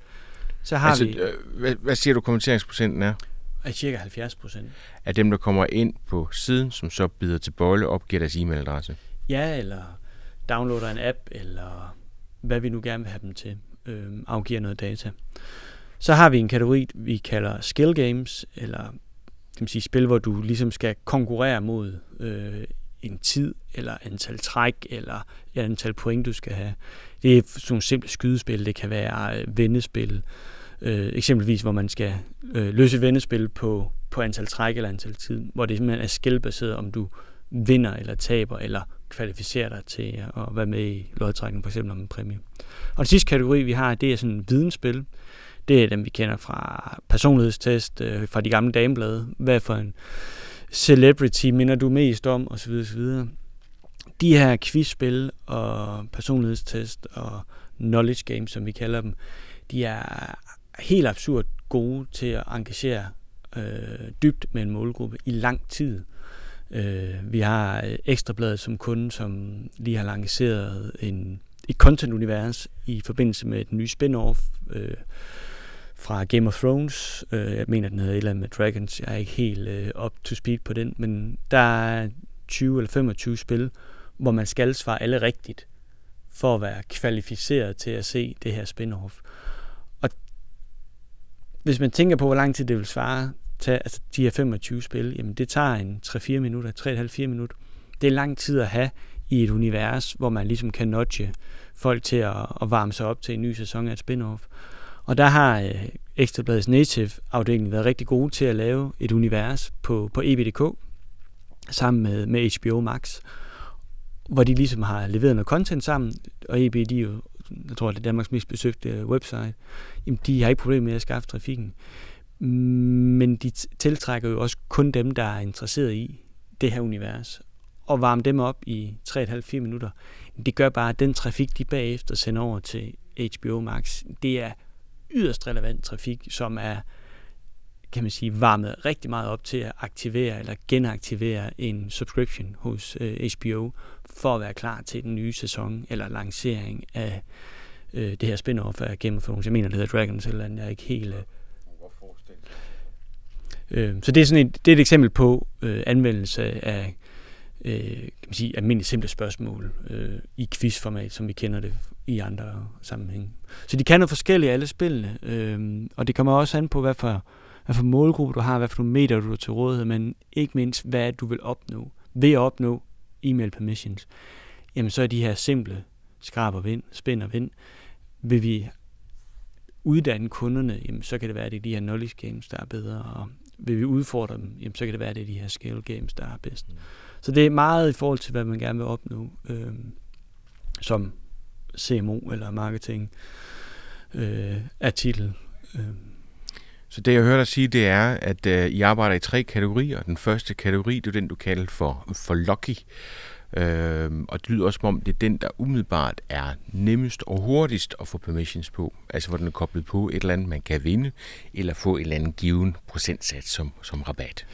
[0.62, 1.18] Så har altså, vi...
[1.18, 3.14] Øh, hvad, hvad siger du, konverteringsprocenten er?
[3.64, 4.70] Er cirka 70 procent.
[5.04, 8.96] Af dem, der kommer ind på siden, som så bider til bolle, opgiver deres e-mailadresse?
[9.28, 9.98] Ja, eller
[10.48, 11.96] downloader en app, eller
[12.40, 15.10] hvad vi nu gerne vil have dem til, øh, afgiver noget data.
[15.98, 18.84] Så har vi en kategori, vi kalder skill games, eller
[19.56, 22.64] kan man sige, spil, hvor du ligesom skal konkurrere mod øh,
[23.06, 26.74] en tid, eller antal træk, eller et antal point, du skal have.
[27.22, 30.22] Det er sådan nogle simple skydespil, det kan være øh, vendespil,
[30.82, 32.14] øh, eksempelvis hvor man skal
[32.54, 36.76] øh, løse vendespil på, på antal træk eller antal tid, hvor det simpelthen er skældbaseret,
[36.76, 37.08] om du
[37.50, 41.98] vinder eller taber, eller kvalificerer dig til at være med i lodtrækningen, for eksempel om
[41.98, 42.38] en præmie.
[42.90, 45.04] Og den sidste kategori, vi har, det er sådan vidensspil.
[45.68, 49.26] Det er dem, vi kender fra personlighedstest, øh, fra de gamle dameblade.
[49.38, 49.94] Hvad for en
[50.72, 52.72] celebrity minder du mest om, osv.
[52.72, 53.00] osv.
[54.20, 57.40] De her quizspil og personlighedstest og
[57.78, 59.14] knowledge games, som vi kalder dem,
[59.70, 60.34] de er
[60.78, 63.06] helt absurd gode til at engagere
[63.56, 66.04] øh, dybt med en målgruppe i lang tid.
[66.70, 73.02] Øh, vi har øh, Ekstrabladet som kunde, som lige har lanceret en, et content-univers i
[73.04, 74.94] forbindelse med den nye spin-off øh,
[75.96, 77.24] fra Game of Thrones.
[77.32, 79.00] Øh, jeg mener, den hedder et eller andet med Dragons.
[79.00, 82.08] Jeg er ikke helt øh, up to speed på den, men der er
[82.48, 83.70] 20 eller 25 spil,
[84.16, 85.66] hvor man skal svare alle rigtigt
[86.32, 89.20] for at være kvalificeret til at se det her spin-off.
[90.00, 90.10] Og
[91.62, 94.82] hvis man tænker på, hvor lang tid det vil svare, tage, altså de her 25
[94.82, 96.72] spil, jamen det tager en 3-4 minutter,
[97.20, 97.56] 3,5-4 minutter.
[98.00, 98.90] Det er lang tid at have
[99.28, 101.34] i et univers, hvor man ligesom kan nudge
[101.74, 104.46] folk til at, at varme sig op til en ny sæson af et spin-off.
[105.06, 110.10] Og der har øh, Ekstrabladets Native-afdeling været rigtig gode til at lave et univers på,
[110.14, 110.62] på EBDK
[111.70, 113.20] sammen med, med HBO Max,
[114.28, 116.14] hvor de ligesom har leveret noget content sammen,
[116.48, 117.22] og EB, de er jo,
[117.68, 119.54] jeg tror, det er Danmarks mest besøgte website,
[120.06, 121.74] jamen de har ikke problemer med at skaffe trafikken.
[122.38, 126.20] Men de tiltrækker jo også kun dem, der er interesseret i
[126.60, 127.40] det her univers.
[127.82, 129.90] og varme dem op i 3,5-4 minutter.
[130.46, 132.94] Det gør bare, at den trafik, de bagefter sender over til
[133.36, 134.52] HBO Max, det er
[135.14, 136.76] yderst relevant trafik, som er
[137.92, 142.96] kan man sige, varmet rigtig meget op til at aktivere eller genaktivere en subscription hos
[143.00, 143.70] øh, HBO
[144.10, 147.22] for at være klar til den nye sæson eller lancering af
[147.94, 149.46] øh, det her spin-off af Game of Thrones.
[149.46, 150.58] Jeg mener, det hedder Dragons eller andet.
[150.58, 151.14] Jeg er ikke helt...
[151.14, 151.22] Øh,
[153.70, 156.96] øh, så det er sådan et, det er et eksempel på øh, anvendelse af
[157.64, 161.74] øh, kan man sige, almindelige simple spørgsmål øh, i quizformat, som vi kender det
[162.06, 163.30] i andre sammenhænge.
[163.66, 166.94] Så de kan noget forskelligt alle spillene, øh, og det kommer også an på, hvad
[166.94, 167.24] for,
[167.64, 170.52] hvad for målgruppe du har, hvad for nogle medier du har til rådighed, men ikke
[170.54, 171.90] mindst, hvad du vil opnå.
[172.14, 172.82] Ved at opnå
[173.22, 174.08] e-mail permissions,
[174.76, 175.84] jamen så er de her simple
[176.20, 177.50] skrab og vind, spænd og vind,
[178.22, 178.68] vil vi
[179.84, 182.56] uddanne kunderne, jamen så kan det være, at det er de her knowledge games, der
[182.60, 185.26] er bedre, og vil vi udfordre dem, jamen så kan det være, at det er
[185.26, 186.68] de her scale games, der er bedst.
[186.68, 186.78] Mm.
[187.20, 189.74] Så det er meget i forhold til, hvad man gerne vil opnå øh,
[190.80, 191.12] som
[191.78, 193.10] CMO eller marketing
[194.14, 195.32] øh, af titel.
[195.74, 195.80] Øh.
[196.88, 200.02] Så det jeg hører dig sige, det er, at øh, I arbejder i tre kategorier.
[200.02, 202.76] Den første kategori, det er den, du kalder for, for lucky.
[203.56, 207.40] Øh, og det lyder også som om, det er den, der umiddelbart er nemmest og
[207.40, 208.94] hurtigst at få permissions på.
[209.10, 211.12] Altså hvor den er koblet på et eller andet, man kan vinde,
[211.54, 214.46] eller få en eller anden given procentsats som, som rabat.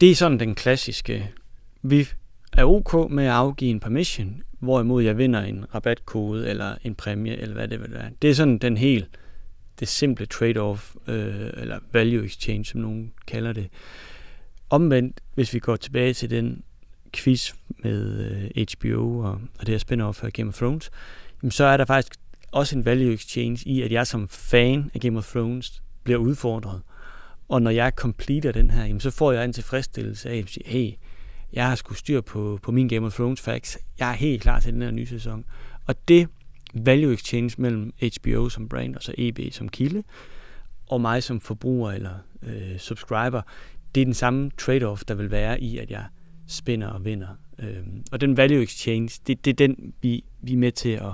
[0.00, 1.32] Det er sådan den klassiske
[1.82, 2.08] vi
[2.52, 7.36] er ok med at afgive en permission, hvorimod jeg vinder en rabatkode eller en præmie,
[7.36, 8.10] eller hvad det vil være.
[8.22, 9.08] Det er sådan den helt,
[9.80, 13.68] det simple trade-off, øh, eller value exchange, som nogen kalder det.
[14.70, 16.62] Omvendt, hvis vi går tilbage til den
[17.12, 18.18] quiz med
[18.56, 20.90] øh, HBO og, og det her spin-off af Game of Thrones,
[21.42, 22.14] jamen, så er der faktisk
[22.52, 26.80] også en value exchange i, at jeg som fan af Game of Thrones bliver udfordret.
[27.48, 30.90] Og når jeg completer den her, jamen, så får jeg en tilfredsstillelse af, at hey,
[31.52, 33.78] jeg har sgu styr på, på min Game of Thrones facts.
[33.98, 35.44] Jeg er helt klar til den her nye sæson.
[35.86, 36.28] Og det
[36.74, 40.02] value exchange mellem HBO som brand og så EB som kilde,
[40.86, 43.42] og mig som forbruger eller øh, subscriber,
[43.94, 46.04] det er den samme trade-off, der vil være i, at jeg
[46.46, 47.28] spænder og vinder.
[47.58, 51.12] Øhm, og den value exchange, det, det er den, vi, vi er med til at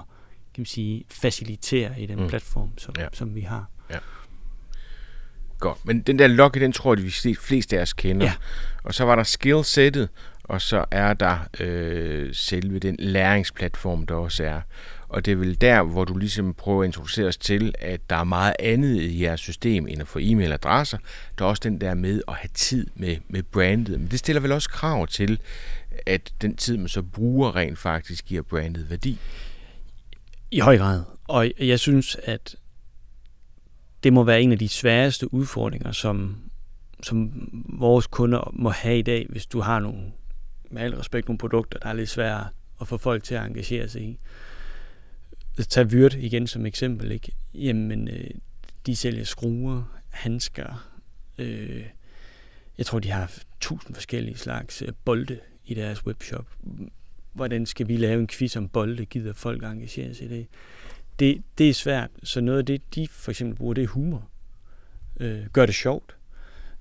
[0.55, 2.29] kan man sige, facilitere i den mm.
[2.29, 3.09] platform, som, ja.
[3.13, 3.71] som vi har.
[3.91, 3.99] Ja.
[5.59, 8.27] Godt, men den der logge, den tror jeg, de fleste af os kender.
[8.27, 8.33] Ja.
[8.83, 10.09] Og så var der skillsettet,
[10.45, 14.61] og så er der øh, selve den læringsplatform, der også er.
[15.09, 18.17] Og det er vel der, hvor du ligesom prøver at introducere os til, at der
[18.17, 20.99] er meget andet i jeres system end at få e-mailadresser.
[21.39, 24.01] Der er også den der med at have tid med, med brandet.
[24.01, 25.41] Men det stiller vel også krav til,
[26.07, 29.19] at den tid, man så bruger, rent faktisk giver brandet værdi?
[30.51, 31.03] I høj grad.
[31.25, 32.57] Og jeg synes, at
[34.03, 36.37] det må være en af de sværeste udfordringer, som,
[37.03, 37.33] som
[37.69, 40.13] vores kunder må have i dag, hvis du har nogle,
[40.71, 42.49] med al respekt, nogle produkter, der er lidt svære
[42.81, 44.19] at få folk til at engagere sig i.
[45.69, 47.33] Tag Vyrt igen som eksempel, ikke?
[47.55, 48.31] Jamen, øh,
[48.87, 50.91] de sælger skruer, handsker,
[51.39, 51.85] øh,
[52.79, 56.47] jeg tror, de har tusind forskellige slags øh, bolde i deres webshop.
[57.33, 59.07] Hvordan skal vi lave en quiz om bolde?
[59.07, 60.47] Gider folk engagere sig i det?
[61.19, 62.11] Det, det er svært.
[62.23, 64.29] Så noget af det, de for eksempel bruger, det er humor.
[65.21, 66.17] Øh, gør det sjovt.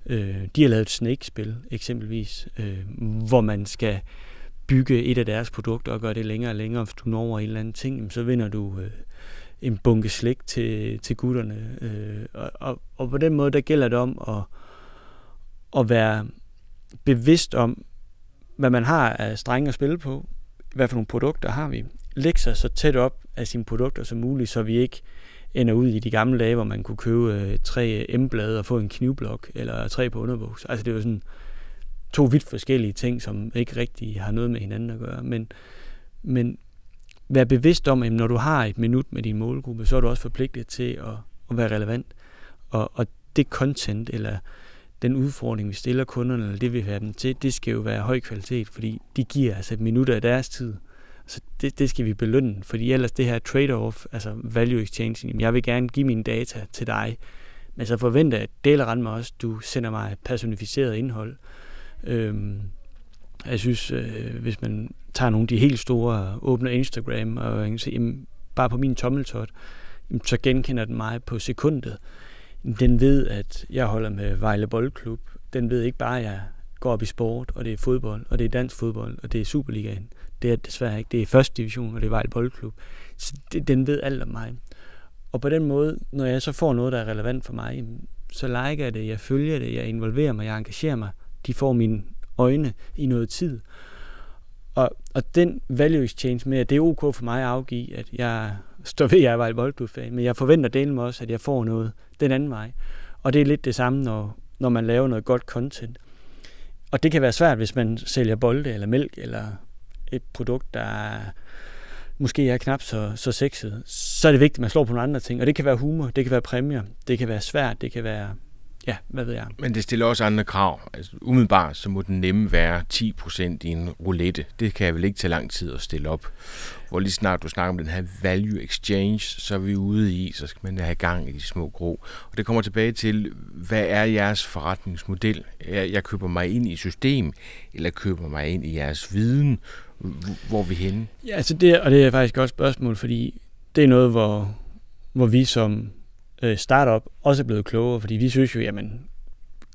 [0.06, 2.78] Øh, de har lavet et Snake-spil, eksempelvis, øh,
[3.28, 4.00] hvor man skal
[4.66, 6.84] bygge et af deres produkter og gøre det længere og længere.
[6.84, 8.90] Hvis du når over en eller anden ting, så vinder du øh,
[9.62, 11.78] en bunke slik til, til gutterne.
[11.80, 14.42] Øh, og, og, og på den måde, der gælder det om at,
[15.80, 16.26] at være
[17.04, 17.84] bevidst om,
[18.56, 20.28] hvad man har af strenge at spille på.
[20.74, 21.84] Hvad for nogle produkter har vi?
[22.16, 25.02] Lægge sig så tæt op af sine produkter som muligt, så vi ikke
[25.54, 28.78] ender ud i de gamle dage, hvor man kunne købe øh, tre M-blade og få
[28.78, 30.64] en knivblok, eller tre på underbuks.
[30.64, 31.22] Altså det var sådan
[32.12, 35.22] to vidt forskellige ting, som ikke rigtig har noget med hinanden at gøre.
[35.22, 35.52] Men,
[36.22, 36.58] men
[37.28, 40.08] vær bevidst om, at når du har et minut med din målgruppe, så er du
[40.08, 41.14] også forpligtet til at,
[41.50, 42.06] at være relevant.
[42.70, 44.38] Og, og det content, eller
[45.02, 47.80] den udfordring, vi stiller kunderne, eller det vi vil have dem til, det skal jo
[47.80, 50.74] være høj kvalitet, fordi de giver altså et minut af deres tid.
[51.28, 55.54] Så det, det skal vi belønne, fordi ellers det her trade-off, altså value exchange, jeg
[55.54, 57.18] vil gerne give mine data til dig,
[57.76, 61.36] men så forventer jeg, at del rent mig også, du sender mig personificeret indhold.
[62.04, 62.60] Øhm,
[63.46, 67.68] jeg synes, øh, hvis man tager nogle af de helt store, åbner Instagram, og jeg
[67.68, 69.50] kan se, jamen, bare på min tommeltot,
[70.10, 71.96] jamen, så genkender den mig på sekundet.
[72.80, 75.20] Den ved, at jeg holder med Vejle Boldklub.
[75.52, 76.40] Den ved ikke bare, at jeg
[76.80, 79.40] går op i sport, og det er fodbold, og det er dansk fodbold, og det
[79.40, 80.08] er Superligaen.
[80.42, 81.08] Det er desværre ikke.
[81.12, 82.74] Det er første division, og det er Vejle Boldklub.
[83.16, 84.54] Så det, den ved alt om mig.
[85.32, 87.84] Og på den måde, når jeg så får noget, der er relevant for mig,
[88.32, 91.10] så liker jeg det, jeg følger det, jeg involverer mig, jeg engagerer mig.
[91.46, 92.02] De får mine
[92.38, 93.60] øjne i noget tid.
[94.74, 98.06] Og, og den value exchange med, at det er ok for mig at afgive, at
[98.12, 101.30] jeg står ved, at jeg er Vejle Boldklub-fan, men jeg forventer delen med også, at
[101.30, 102.72] jeg får noget den anden vej.
[103.22, 105.98] Og det er lidt det samme, når, når man laver noget godt content.
[106.90, 109.44] Og det kan være svært, hvis man sælger bolde eller mælk, eller
[110.12, 111.20] et produkt, der er,
[112.18, 113.82] måske er knap så, så sexet.
[113.86, 115.40] Så er det vigtigt, at man slår på nogle andre ting.
[115.40, 118.04] Og det kan være humor, det kan være præmier, det kan være svært, det kan
[118.04, 118.34] være
[118.88, 119.46] ja, hvad ved jeg.
[119.58, 120.80] Men det stiller også andre krav.
[120.94, 124.44] Altså, umiddelbart så må den nemme være 10% i en roulette.
[124.60, 126.26] Det kan jeg vel ikke tage lang tid at stille op.
[126.88, 130.32] Hvor lige snart du snakker om den her value exchange, så er vi ude i,
[130.32, 132.00] så skal man have gang i de små grå.
[132.30, 135.44] Og det kommer tilbage til, hvad er jeres forretningsmodel?
[135.68, 137.32] Jeg, jeg køber mig ind i system,
[137.74, 139.58] eller køber mig ind i jeres viden?
[140.48, 141.06] Hvor er vi henne?
[141.26, 143.40] Ja, altså det, og det er faktisk et godt spørgsmål, fordi
[143.76, 144.58] det er noget, hvor,
[145.12, 145.90] hvor vi som
[146.42, 149.00] øh, startup også er blevet klogere, fordi vi synes jo, jamen,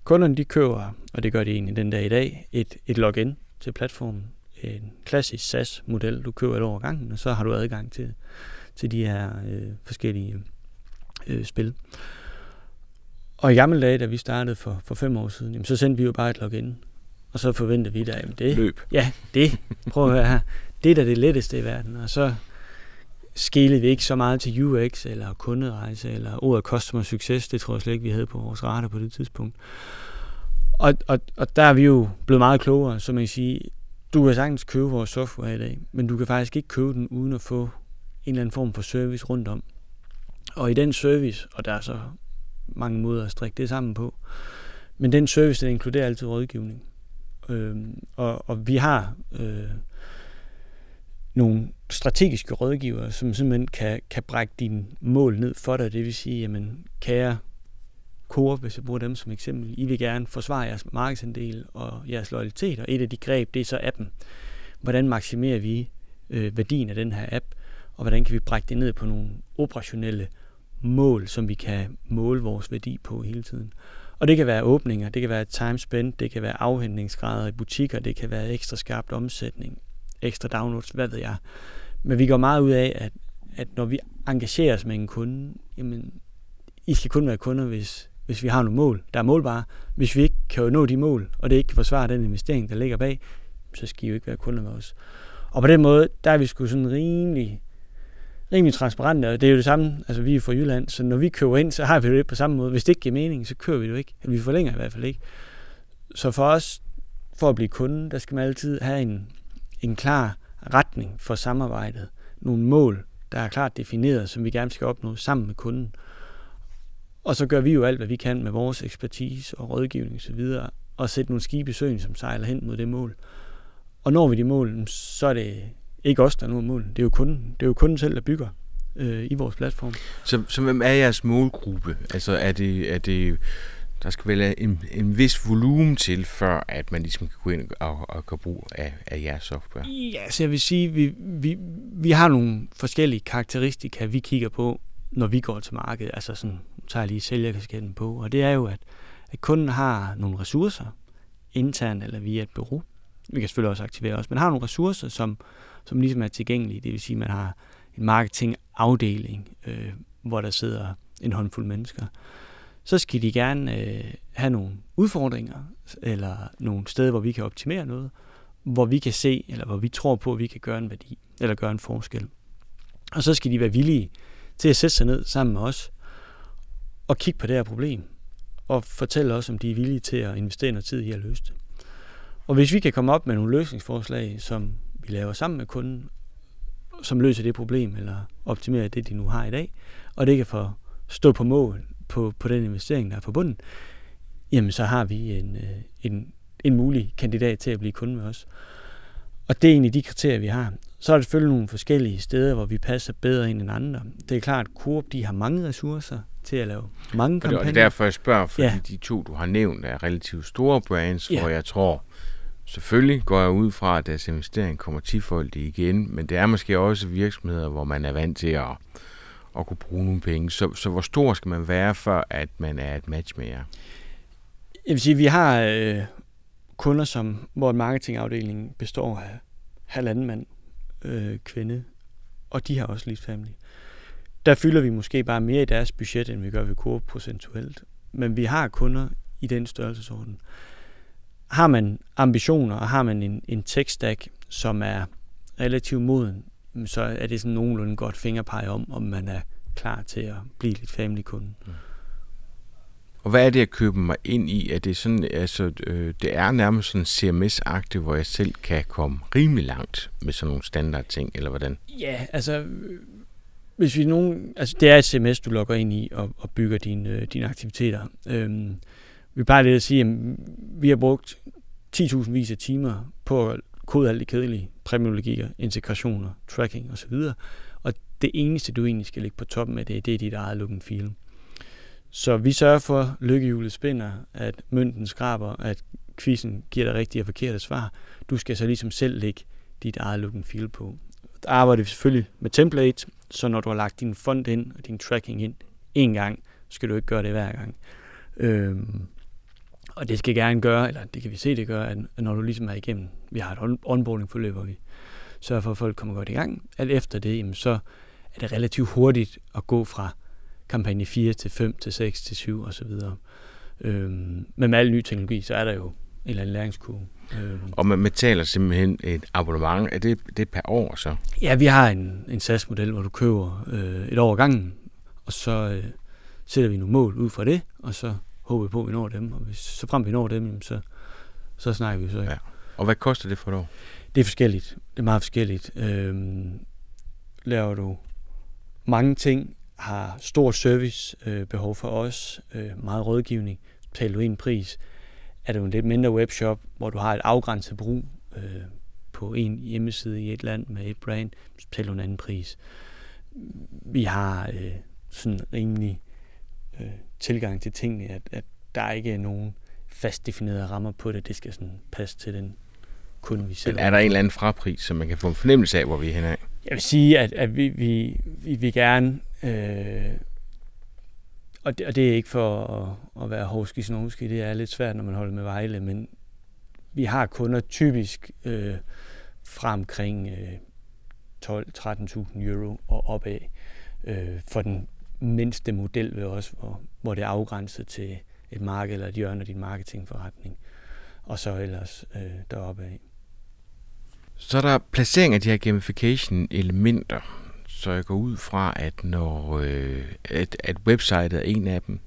[0.03, 3.35] kunderne de køber, og det gør de egentlig den dag i dag, et, et login
[3.59, 4.23] til platformen.
[4.61, 8.13] En klassisk SaaS-model, du køber et år gangen, og så har du adgang til,
[8.75, 10.35] til de her øh, forskellige
[11.27, 11.73] øh, spil.
[13.37, 15.97] Og i gamle dage, da vi startede for, for fem år siden, jamen, så sendte
[15.97, 16.75] vi jo bare et login.
[17.33, 18.55] Og så forventede vi da, jamen det...
[18.55, 18.79] Løb.
[18.91, 19.57] Ja, det.
[19.91, 20.39] Prøv at høre her.
[20.83, 21.95] Det er da det letteste i verden.
[21.95, 22.33] Og så
[23.35, 27.47] skilede vi ikke så meget til UX eller kunderejse eller ordet customer success.
[27.47, 29.55] Det tror jeg slet ikke, vi havde på vores radar på det tidspunkt.
[30.79, 33.61] Og, og, og der er vi jo blevet meget klogere, så man kan sige,
[34.13, 37.07] du kan sagtens købe vores software i dag, men du kan faktisk ikke købe den
[37.07, 37.69] uden at få en
[38.25, 39.63] eller anden form for service rundt om.
[40.55, 41.99] Og i den service, og der er så
[42.67, 44.13] mange måder at strikke det sammen på,
[44.97, 46.83] men den service, den inkluderer altid rådgivning.
[47.49, 47.75] Øh,
[48.15, 49.69] og, og vi har øh,
[51.33, 55.93] nogle strategiske rådgivere, som simpelthen kan, kan brække dine mål ned for dig.
[55.93, 57.37] Det vil sige, jamen, kære
[58.27, 62.31] Coop, hvis jeg bruger dem som eksempel, I vil gerne forsvare jeres markedsandel og jeres
[62.31, 64.09] loyalitet, og et af de greb, det er så appen.
[64.81, 65.89] Hvordan maksimerer vi
[66.29, 67.45] øh, værdien af den her app,
[67.93, 70.27] og hvordan kan vi brække det ned på nogle operationelle
[70.81, 73.73] mål, som vi kan måle vores værdi på hele tiden.
[74.19, 77.51] Og det kan være åbninger, det kan være time spent, det kan være afhentningsgrader i
[77.51, 79.77] butikker, det kan være ekstra skarpt omsætning,
[80.21, 81.35] ekstra downloads, hvad ved jeg.
[82.03, 83.11] Men vi går meget ud af, at,
[83.55, 86.13] at når vi engagerer os med en kunde, jamen,
[86.87, 89.63] I skal kun være kunder, hvis, hvis vi har nogle mål, der er målbare.
[89.95, 92.75] Hvis vi ikke kan nå de mål, og det ikke kan forsvare den investering, der
[92.75, 93.19] ligger bag,
[93.73, 94.95] så skal I jo ikke være kunder med os.
[95.51, 97.61] Og på den måde, der er vi sgu sådan rimelig,
[98.53, 101.17] rimelig transparente, og det er jo det samme, altså vi er fra Jylland, så når
[101.17, 102.71] vi køber ind, så har vi det på samme måde.
[102.71, 104.13] Hvis det ikke giver mening, så kører vi det jo ikke.
[104.23, 105.19] Vi forlænger i hvert fald ikke.
[106.15, 106.81] Så for os,
[107.35, 109.27] for at blive kunde, der skal man altid have en,
[109.81, 110.37] en klar
[110.73, 112.07] retning for samarbejdet.
[112.41, 115.95] Nogle mål, der er klart defineret, som vi gerne skal opnå sammen med kunden.
[117.23, 120.57] Og så gør vi jo alt, hvad vi kan med vores ekspertise og rådgivning osv.,
[120.97, 123.15] og sætte nogle skibe i søen, som sejler hen mod det mål.
[124.03, 125.63] Og når vi de mål, så er det
[126.03, 126.85] ikke os, der når mål.
[126.89, 128.47] Det er jo kunden, det er jo kunden selv, der bygger
[128.95, 129.93] øh, i vores platform.
[130.23, 131.97] Så, så hvem er jeres målgruppe?
[132.13, 133.39] Altså er det, er det
[134.03, 137.69] der skal vel en, en vis volumen til, før at man ligesom kan gå ind
[137.79, 139.85] og, og gøre brug af, af jeres software?
[139.87, 141.57] Ja, så jeg vil sige, vi, vi,
[141.93, 146.11] vi har nogle forskellige karakteristika, vi kigger på, når vi går til markedet.
[146.13, 148.79] Altså sådan, nu tager jeg lige sælgerkasketten på, og det er jo, at,
[149.31, 150.85] at kunden har nogle ressourcer,
[151.53, 152.83] internt eller via et bureau.
[153.29, 155.37] Vi kan selvfølgelig også aktivere os, men har nogle ressourcer, som,
[155.85, 156.81] som ligesom er tilgængelige.
[156.81, 157.55] Det vil sige, at man har
[157.97, 159.89] en marketingafdeling, øh,
[160.21, 162.05] hvor der sidder en håndfuld mennesker
[162.83, 165.63] så skal de gerne øh, have nogle udfordringer,
[166.01, 168.11] eller nogle steder, hvor vi kan optimere noget,
[168.63, 171.17] hvor vi kan se, eller hvor vi tror på, at vi kan gøre en værdi,
[171.41, 172.27] eller gøre en forskel.
[173.11, 174.11] Og så skal de være villige
[174.57, 175.91] til at sætte sig ned sammen med os,
[177.07, 178.03] og kigge på det her problem,
[178.67, 181.43] og fortælle os, om de er villige til at investere noget tid i at løse
[181.43, 181.53] det.
[182.47, 184.73] Og hvis vi kan komme op med nogle løsningsforslag, som
[185.07, 186.09] vi laver sammen med kunden,
[187.01, 189.73] som løser det problem, eller optimerer det, de nu har i dag,
[190.15, 190.69] og det kan få
[191.07, 193.59] stå på mål på, på den investering, der er forbundet,
[194.51, 198.23] jamen så har vi en, øh, en, en mulig kandidat til at blive kunde med
[198.23, 198.47] os.
[199.47, 200.73] Og det er egentlig de kriterier, vi har.
[200.99, 204.01] Så er der selvfølgelig nogle forskellige steder, hvor vi passer bedre ind end andre.
[204.29, 207.59] Det er klart, at Coop de har mange ressourcer til at lave mange kampagner.
[207.59, 208.79] Og det er derfor, jeg spørger, fordi ja.
[208.87, 211.39] de to, du har nævnt, er relativt store brands, ja.
[211.39, 212.03] hvor jeg tror,
[212.65, 216.79] selvfølgelig går jeg ud fra, at deres investering kommer tifoldigt igen, men det er måske
[216.79, 218.77] også virksomheder, hvor man er vant til at
[219.59, 220.51] at kunne bruge nogle penge.
[220.51, 223.63] Så, så hvor stor skal man være, for at man er et match med jer?
[224.87, 226.01] Jeg vil sige, at vi har øh,
[226.77, 229.39] kunder, som, hvor marketingafdeling består af
[229.85, 230.45] halvanden mand
[231.01, 231.83] øh, kvinde,
[232.49, 233.51] og de har også Lead Family.
[234.45, 237.83] Der fylder vi måske bare mere i deres budget, end vi gør ved Coop procentuelt.
[238.11, 239.07] Men vi har kunder
[239.41, 240.41] i den størrelsesorden.
[241.53, 245.05] Har man ambitioner, og har man en, en tech stack, som er
[245.59, 246.43] relativt moden,
[246.85, 249.41] så er det sådan nogenlunde godt fingerpege om, om man er
[249.75, 251.53] klar til at blive lidt family-kunde.
[251.65, 251.73] Mm.
[253.23, 254.71] Og hvad er det at købe mig ind i?
[254.71, 259.19] Er det sådan, altså, øh, det er nærmest sådan CMS-agtigt, hvor jeg selv kan komme
[259.35, 261.77] rimelig langt med sådan nogle standardting, eller hvordan?
[261.99, 262.65] Ja, altså,
[263.77, 266.77] hvis vi nogen, altså det er et CMS, du logger ind i og, og bygger
[266.77, 268.07] dine, øh, dine aktiviteter.
[268.27, 268.75] Øhm,
[269.35, 270.17] vi plejer lidt at sige, at
[270.81, 271.37] vi har brugt
[271.95, 277.13] 10.000 vis af timer på at kode alt det kedelige, præmiologier, integrationer, tracking osv.
[277.83, 280.57] Og det eneste, du egentlig skal ligge på toppen af det, det er dit eget
[280.57, 281.11] look and feel.
[282.09, 285.83] Så vi sørger for, at lykkehjulet spinder, at mønten skraber, at
[286.17, 287.93] quizzen giver dig rigtige og forkerte svar.
[288.29, 289.41] Du skal så ligesom selv lægge
[289.83, 290.95] dit eget look and feel på.
[291.43, 294.87] Der arbejder vi selvfølgelig med template, så når du har lagt din font ind og
[294.87, 295.55] din tracking ind
[295.95, 297.75] en gang, skal du ikke gøre det hver gang.
[298.37, 299.01] Øhm,
[299.95, 302.41] og det skal gerne gøre, eller det kan vi se, det gør, at når du
[302.41, 304.79] ligesom er igennem, vi har et onboarding forløb, hvor vi
[305.39, 306.69] sørger for, at folk kommer godt i gang.
[306.77, 307.69] Alt efter det, jamen, så
[308.35, 310.15] er det relativt hurtigt at gå fra
[310.69, 312.91] kampagne 4 til 5 til 6 til 7 osv.
[313.81, 315.93] Øhm, men med al ny teknologi, så er der jo en
[316.29, 317.07] eller anden læringskurve.
[317.41, 317.59] Øhm.
[317.71, 319.89] Og man betaler simpelthen et abonnement.
[319.91, 321.15] Er det, det per år så?
[321.41, 324.73] Ja, vi har en, en SAS-model, hvor du køber øh, et år gangen,
[325.25, 325.83] og så øh,
[326.45, 329.07] sætter vi nogle mål ud fra det, og så håber vi på, at vi når
[329.07, 329.33] dem.
[329.33, 330.79] Og hvis, så frem vi når dem, så,
[331.57, 332.21] så snakker vi så.
[332.21, 332.37] Ja.
[332.77, 333.69] Og hvad koster det for et år?
[334.15, 334.77] Det er forskelligt.
[334.91, 335.71] Det er meget forskelligt.
[335.75, 336.65] Øhm,
[337.43, 337.97] laver du
[338.85, 343.59] mange ting, har stor service øh, behov for os, øh, meget rådgivning,
[343.91, 344.79] betaler du en pris.
[345.45, 348.61] Er du en lidt mindre webshop, hvor du har et afgrænset brug øh,
[349.11, 352.57] på en hjemmeside i et land med et brand, så betaler du en anden pris.
[353.85, 354.71] Vi har øh,
[355.09, 356.12] sådan rimelig øh,
[357.19, 358.43] tilgang til tingene, at, at
[358.75, 359.55] der ikke er nogen
[359.87, 361.27] fast definerede rammer på det.
[361.27, 362.55] Det skal sådan passe til den
[363.21, 365.79] kunde, vi selv er der en eller anden frapris, så man kan få en fornemmelse
[365.79, 366.35] af, hvor vi er henad?
[366.65, 370.13] Jeg vil sige, at, at vi, vi, vi vil gerne Øh,
[371.63, 374.69] og, det, og det er ikke for at, at være hovski snovski, det er lidt
[374.69, 376.07] svært, når man holder med Vejle, men
[376.93, 378.75] vi har kunder typisk øh,
[379.47, 380.53] fra omkring øh,
[381.45, 383.39] 12-13.000 euro og opad
[384.03, 384.87] øh, for den
[385.23, 388.17] mindste model ved os, hvor, hvor det er afgrænset til
[388.51, 390.57] et marked eller et hjørne af din marketingforretning,
[391.23, 392.99] og så ellers øh, deroppe af.
[394.35, 397.49] Så er der placering af de her gamification elementer.
[397.67, 401.99] Så jeg går ud fra, at når øh, at, at websitet er en af dem,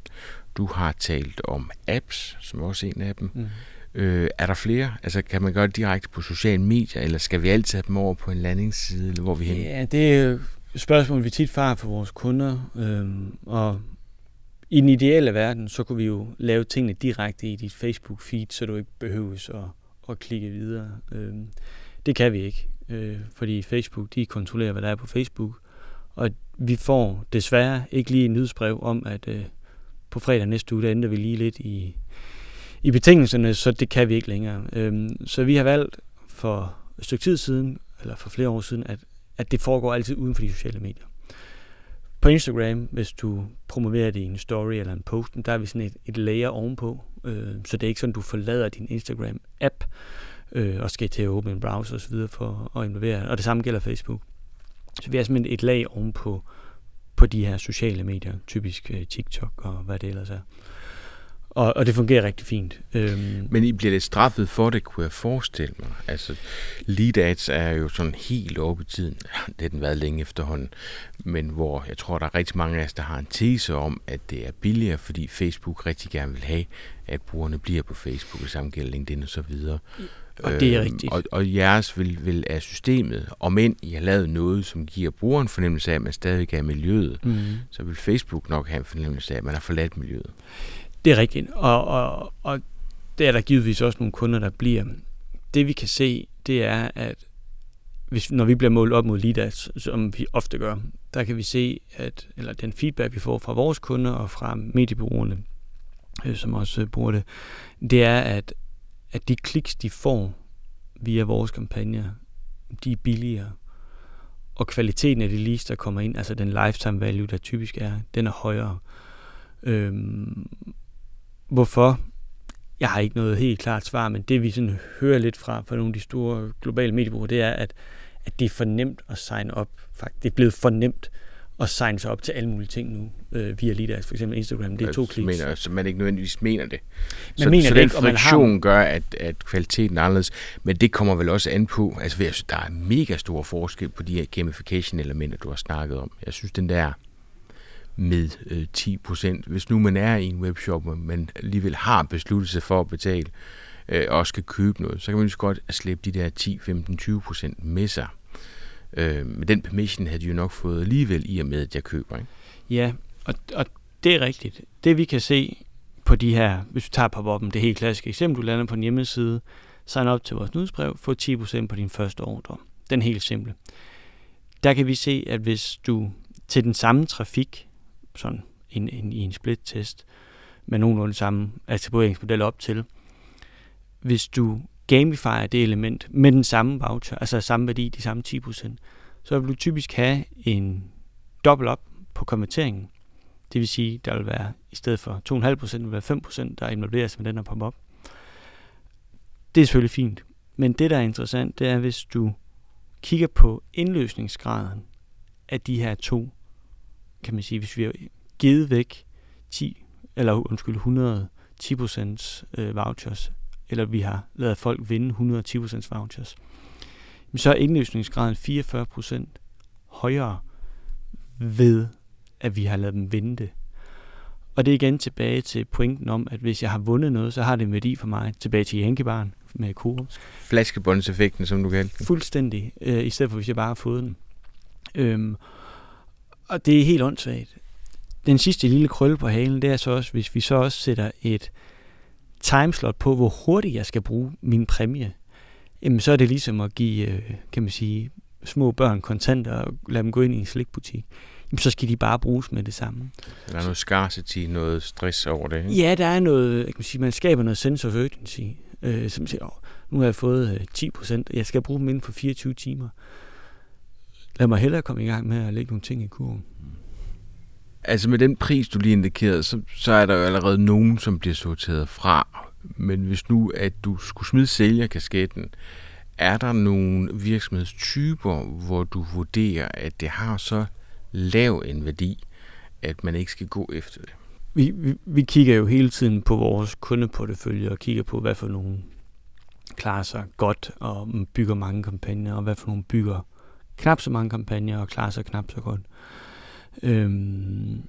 [0.55, 3.31] du har talt om apps, som også er en af dem.
[3.35, 3.47] Mm.
[3.95, 4.95] Øh, er der flere?
[5.03, 7.97] Altså kan man gøre det direkte på sociale medier, eller skal vi altid have dem
[7.97, 9.57] over på en landingsside, eller hvor vi hen?
[9.57, 10.41] Ja, det
[10.77, 12.71] spørgsmål, vi tit får for vores kunder.
[12.77, 13.81] Øhm, og
[14.71, 18.67] i den ideelle verden, så kunne vi jo lave tingene direkte i dit Facebook-feed, så
[18.67, 19.65] du ikke behøves at,
[20.09, 20.91] at klikke videre.
[21.13, 21.49] Øhm,
[22.07, 25.59] det kan vi ikke, øh, fordi Facebook de kontrollerer, hvad der er på Facebook.
[26.15, 29.45] Og vi får desværre ikke lige en nyhedsbrev om, at øh,
[30.11, 31.97] på fredag næste uge, der ændrer vi lige lidt i,
[32.83, 34.63] i betingelserne, så det kan vi ikke længere.
[34.73, 38.83] Øhm, så vi har valgt for et stykke tid siden, eller for flere år siden,
[38.87, 38.99] at,
[39.39, 41.05] at det foregår altid uden for de sociale medier.
[42.21, 45.67] På Instagram, hvis du promoverer det i en story eller en post, der er vi
[45.67, 49.87] sådan et, et layer ovenpå, øh, så det er ikke sådan, du forlader din Instagram-app
[50.53, 52.29] øh, og skal til at åbne en browser osv.
[52.29, 53.29] for at involvere.
[53.29, 54.21] Og det samme gælder Facebook.
[55.03, 56.43] Så vi er simpelthen et lag ovenpå
[57.17, 60.41] på de her sociale medier, typisk øh, TikTok og hvad det ellers er.
[61.57, 62.81] Og, og det fungerer rigtig fint.
[62.95, 63.49] Øhm.
[63.51, 65.89] Men I bliver lidt straffet for det, kunne jeg forestille mig.
[66.07, 66.37] Altså,
[66.87, 69.15] lead ads er jo sådan helt oppe i tiden.
[69.47, 70.69] Det har den været længe efterhånden.
[71.19, 74.01] Men hvor jeg tror, der er rigtig mange af os, der har en tese om,
[74.07, 76.65] at det er billigere, fordi Facebook rigtig gerne vil have,
[77.07, 79.79] at brugerne bliver på Facebook, og samme gælder LinkedIn og så videre.
[80.43, 81.13] Og det er øhm, rigtigt.
[81.13, 85.11] Og, og jeres vil, vil af systemet, om end I har lavet noget, som giver
[85.11, 87.37] brugeren fornemmelse af, at man stadig er miljøet, mm.
[87.71, 90.31] så vil Facebook nok have en fornemmelse af, at man har forladt miljøet.
[91.07, 92.61] Det er rigtigt, og, og, og
[93.19, 94.85] det er der givetvis også nogle kunder, der bliver.
[95.55, 97.27] Det vi kan se, det er, at
[98.09, 100.77] hvis, når vi bliver målt op mod LIDAS, som vi ofte gør,
[101.15, 104.55] der kan vi se, at eller den feedback, vi får fra vores kunder og fra
[104.55, 105.39] mediebrugerne,
[106.25, 107.25] øh, som også øh, bruger det,
[107.91, 108.55] det er, at
[109.13, 110.35] at de kliks, de får
[111.01, 112.05] via vores kampagner,
[112.85, 113.53] de er billigere.
[114.55, 117.93] Og kvaliteten af de leads, der kommer ind, altså den lifetime value, der typisk er,
[118.15, 118.79] den er højere.
[119.63, 120.47] Øhm,
[121.49, 122.01] hvorfor?
[122.81, 125.77] Jeg har ikke noget helt klart svar, men det vi sådan hører lidt fra, fra
[125.77, 127.73] nogle af de store globale mediebrugere, det er, at,
[128.25, 129.69] at det er for nemt at sign op.
[129.95, 130.23] Faktisk.
[130.23, 131.11] Det er blevet for nemt
[131.59, 134.77] og signe sig op til alle mulige ting nu øh, via lige for eksempel Instagram.
[134.77, 135.27] Det er to altså, kliks.
[135.41, 136.79] Mener, så man ikke nødvendigvis mener det.
[137.39, 140.03] Man så, mener så det den ikke, man har- friktion gør, at, at kvaliteten er
[140.03, 140.31] anderledes.
[140.63, 144.15] Men det kommer vel også an på, altså der er mega stor forskel på de
[144.15, 146.11] her gamification-elementer, du har snakket om.
[146.27, 146.93] Jeg synes, den der
[147.97, 152.51] med øh, 10%, hvis nu man er i en webshop, og man alligevel har besluttet
[152.51, 153.27] sig for at betale,
[153.89, 156.59] øh, og skal købe noget, så kan man jo så godt slippe de der 10,
[156.59, 158.07] 15, 20% med sig.
[158.97, 161.85] Øh, men den permission havde de jo nok fået alligevel i og med, at jeg
[161.85, 162.17] køber.
[162.17, 162.29] Ikke?
[162.71, 162.93] Ja,
[163.25, 163.67] og, og
[164.05, 164.61] det er rigtigt.
[164.85, 165.57] Det vi kan se
[166.05, 168.83] på de her, hvis vi tager pop-up'en, det helt klassiske eksempel, du lander på en
[168.83, 169.41] hjemmeside,
[169.87, 172.57] sign op til vores nyhedsbrev, få 10% på din første ordre.
[172.91, 173.55] Den helt simple.
[174.63, 176.11] Der kan vi se, at hvis du
[176.49, 177.66] til den samme trafik,
[178.19, 180.07] sådan en, en, i en split-test,
[180.67, 182.85] med nogenlunde samme attribueringsmodel op til,
[184.01, 188.77] hvis du gamifier det element med den samme voucher, altså samme værdi, de samme 10%,
[189.23, 190.85] så vil du typisk have en
[191.45, 191.81] dobbelt op
[192.15, 192.89] på konverteringen.
[193.53, 197.19] Det vil sige, der vil være, i stedet for 2,5%, vil være 5%, der involveres
[197.19, 197.75] med den her pop-up.
[199.55, 200.25] Det er selvfølgelig fint.
[200.57, 202.33] Men det, der er interessant, det er, hvis du
[203.03, 204.85] kigger på indløsningsgraden
[205.49, 206.31] af de her to,
[207.23, 207.93] kan man sige, hvis vi har
[208.39, 209.05] givet væk
[209.51, 209.83] 10,
[210.17, 211.29] eller undskyld, 100
[211.65, 213.33] 10% øh, vouchers,
[213.69, 216.37] eller vi har lavet folk vinde 110% vouchers,
[217.29, 219.25] jamen så er indløsningsgraden 44%
[219.87, 220.39] højere
[221.39, 221.87] ved,
[222.41, 223.51] at vi har lavet dem vinde det.
[224.57, 227.43] Og det er igen tilbage til pointen om, at hvis jeg har vundet noget, så
[227.43, 228.35] har det en værdi for mig.
[228.41, 230.07] Tilbage til Yankee-baren med Coop.
[230.41, 232.07] Flaskebåndseffekten, som du kaldte den.
[232.07, 232.73] Fuldstændig.
[232.81, 234.17] Øh, I stedet for, hvis jeg bare har fået den.
[234.95, 235.37] Øhm,
[236.49, 237.57] og det er helt åndssvagt.
[238.27, 241.11] Den sidste lille krølle på halen, det er så også, hvis vi så også sætter
[241.23, 241.51] et
[242.41, 245.13] timeslot på, hvor hurtigt jeg skal bruge min præmie,
[245.83, 248.11] jamen så er det ligesom at give, øh, kan man sige,
[248.45, 251.05] små børn kontanter og lade dem gå ind i en slikbutik.
[251.51, 253.11] Jamen så skal de bare bruges med det samme.
[253.53, 255.57] Der er noget scarcity, noget stress over det.
[255.57, 255.83] Ikke?
[255.83, 258.41] Ja, der er noget, kan man sige, man skaber noget sense of urgency,
[258.83, 259.51] øh, som siger, oh,
[259.91, 262.89] nu har jeg fået øh, 10 procent, jeg skal bruge dem inden for 24 timer.
[264.39, 266.45] Lad mig hellere komme i gang med at lægge nogle ting i kurven.
[267.85, 271.19] Altså med den pris, du lige indikerede, så, så er der jo allerede nogen, som
[271.19, 272.29] bliver sorteret fra.
[272.77, 275.49] Men hvis nu, at du skulle smide sælgerkasketten,
[276.19, 280.65] er der nogle virksomhedstyper, hvor du vurderer, at det har så
[281.13, 282.25] lav en værdi,
[282.83, 284.15] at man ikke skal gå efter det?
[284.55, 288.49] Vi, vi, vi kigger jo hele tiden på vores kundeportefølje og kigger på, hvad for
[288.49, 288.79] nogle
[289.77, 293.27] klarer sig godt og bygger mange kampagner, og hvad for nogle bygger
[293.77, 295.81] knap så mange kampagner og klarer sig knap så godt.
[296.83, 297.83] Øhm,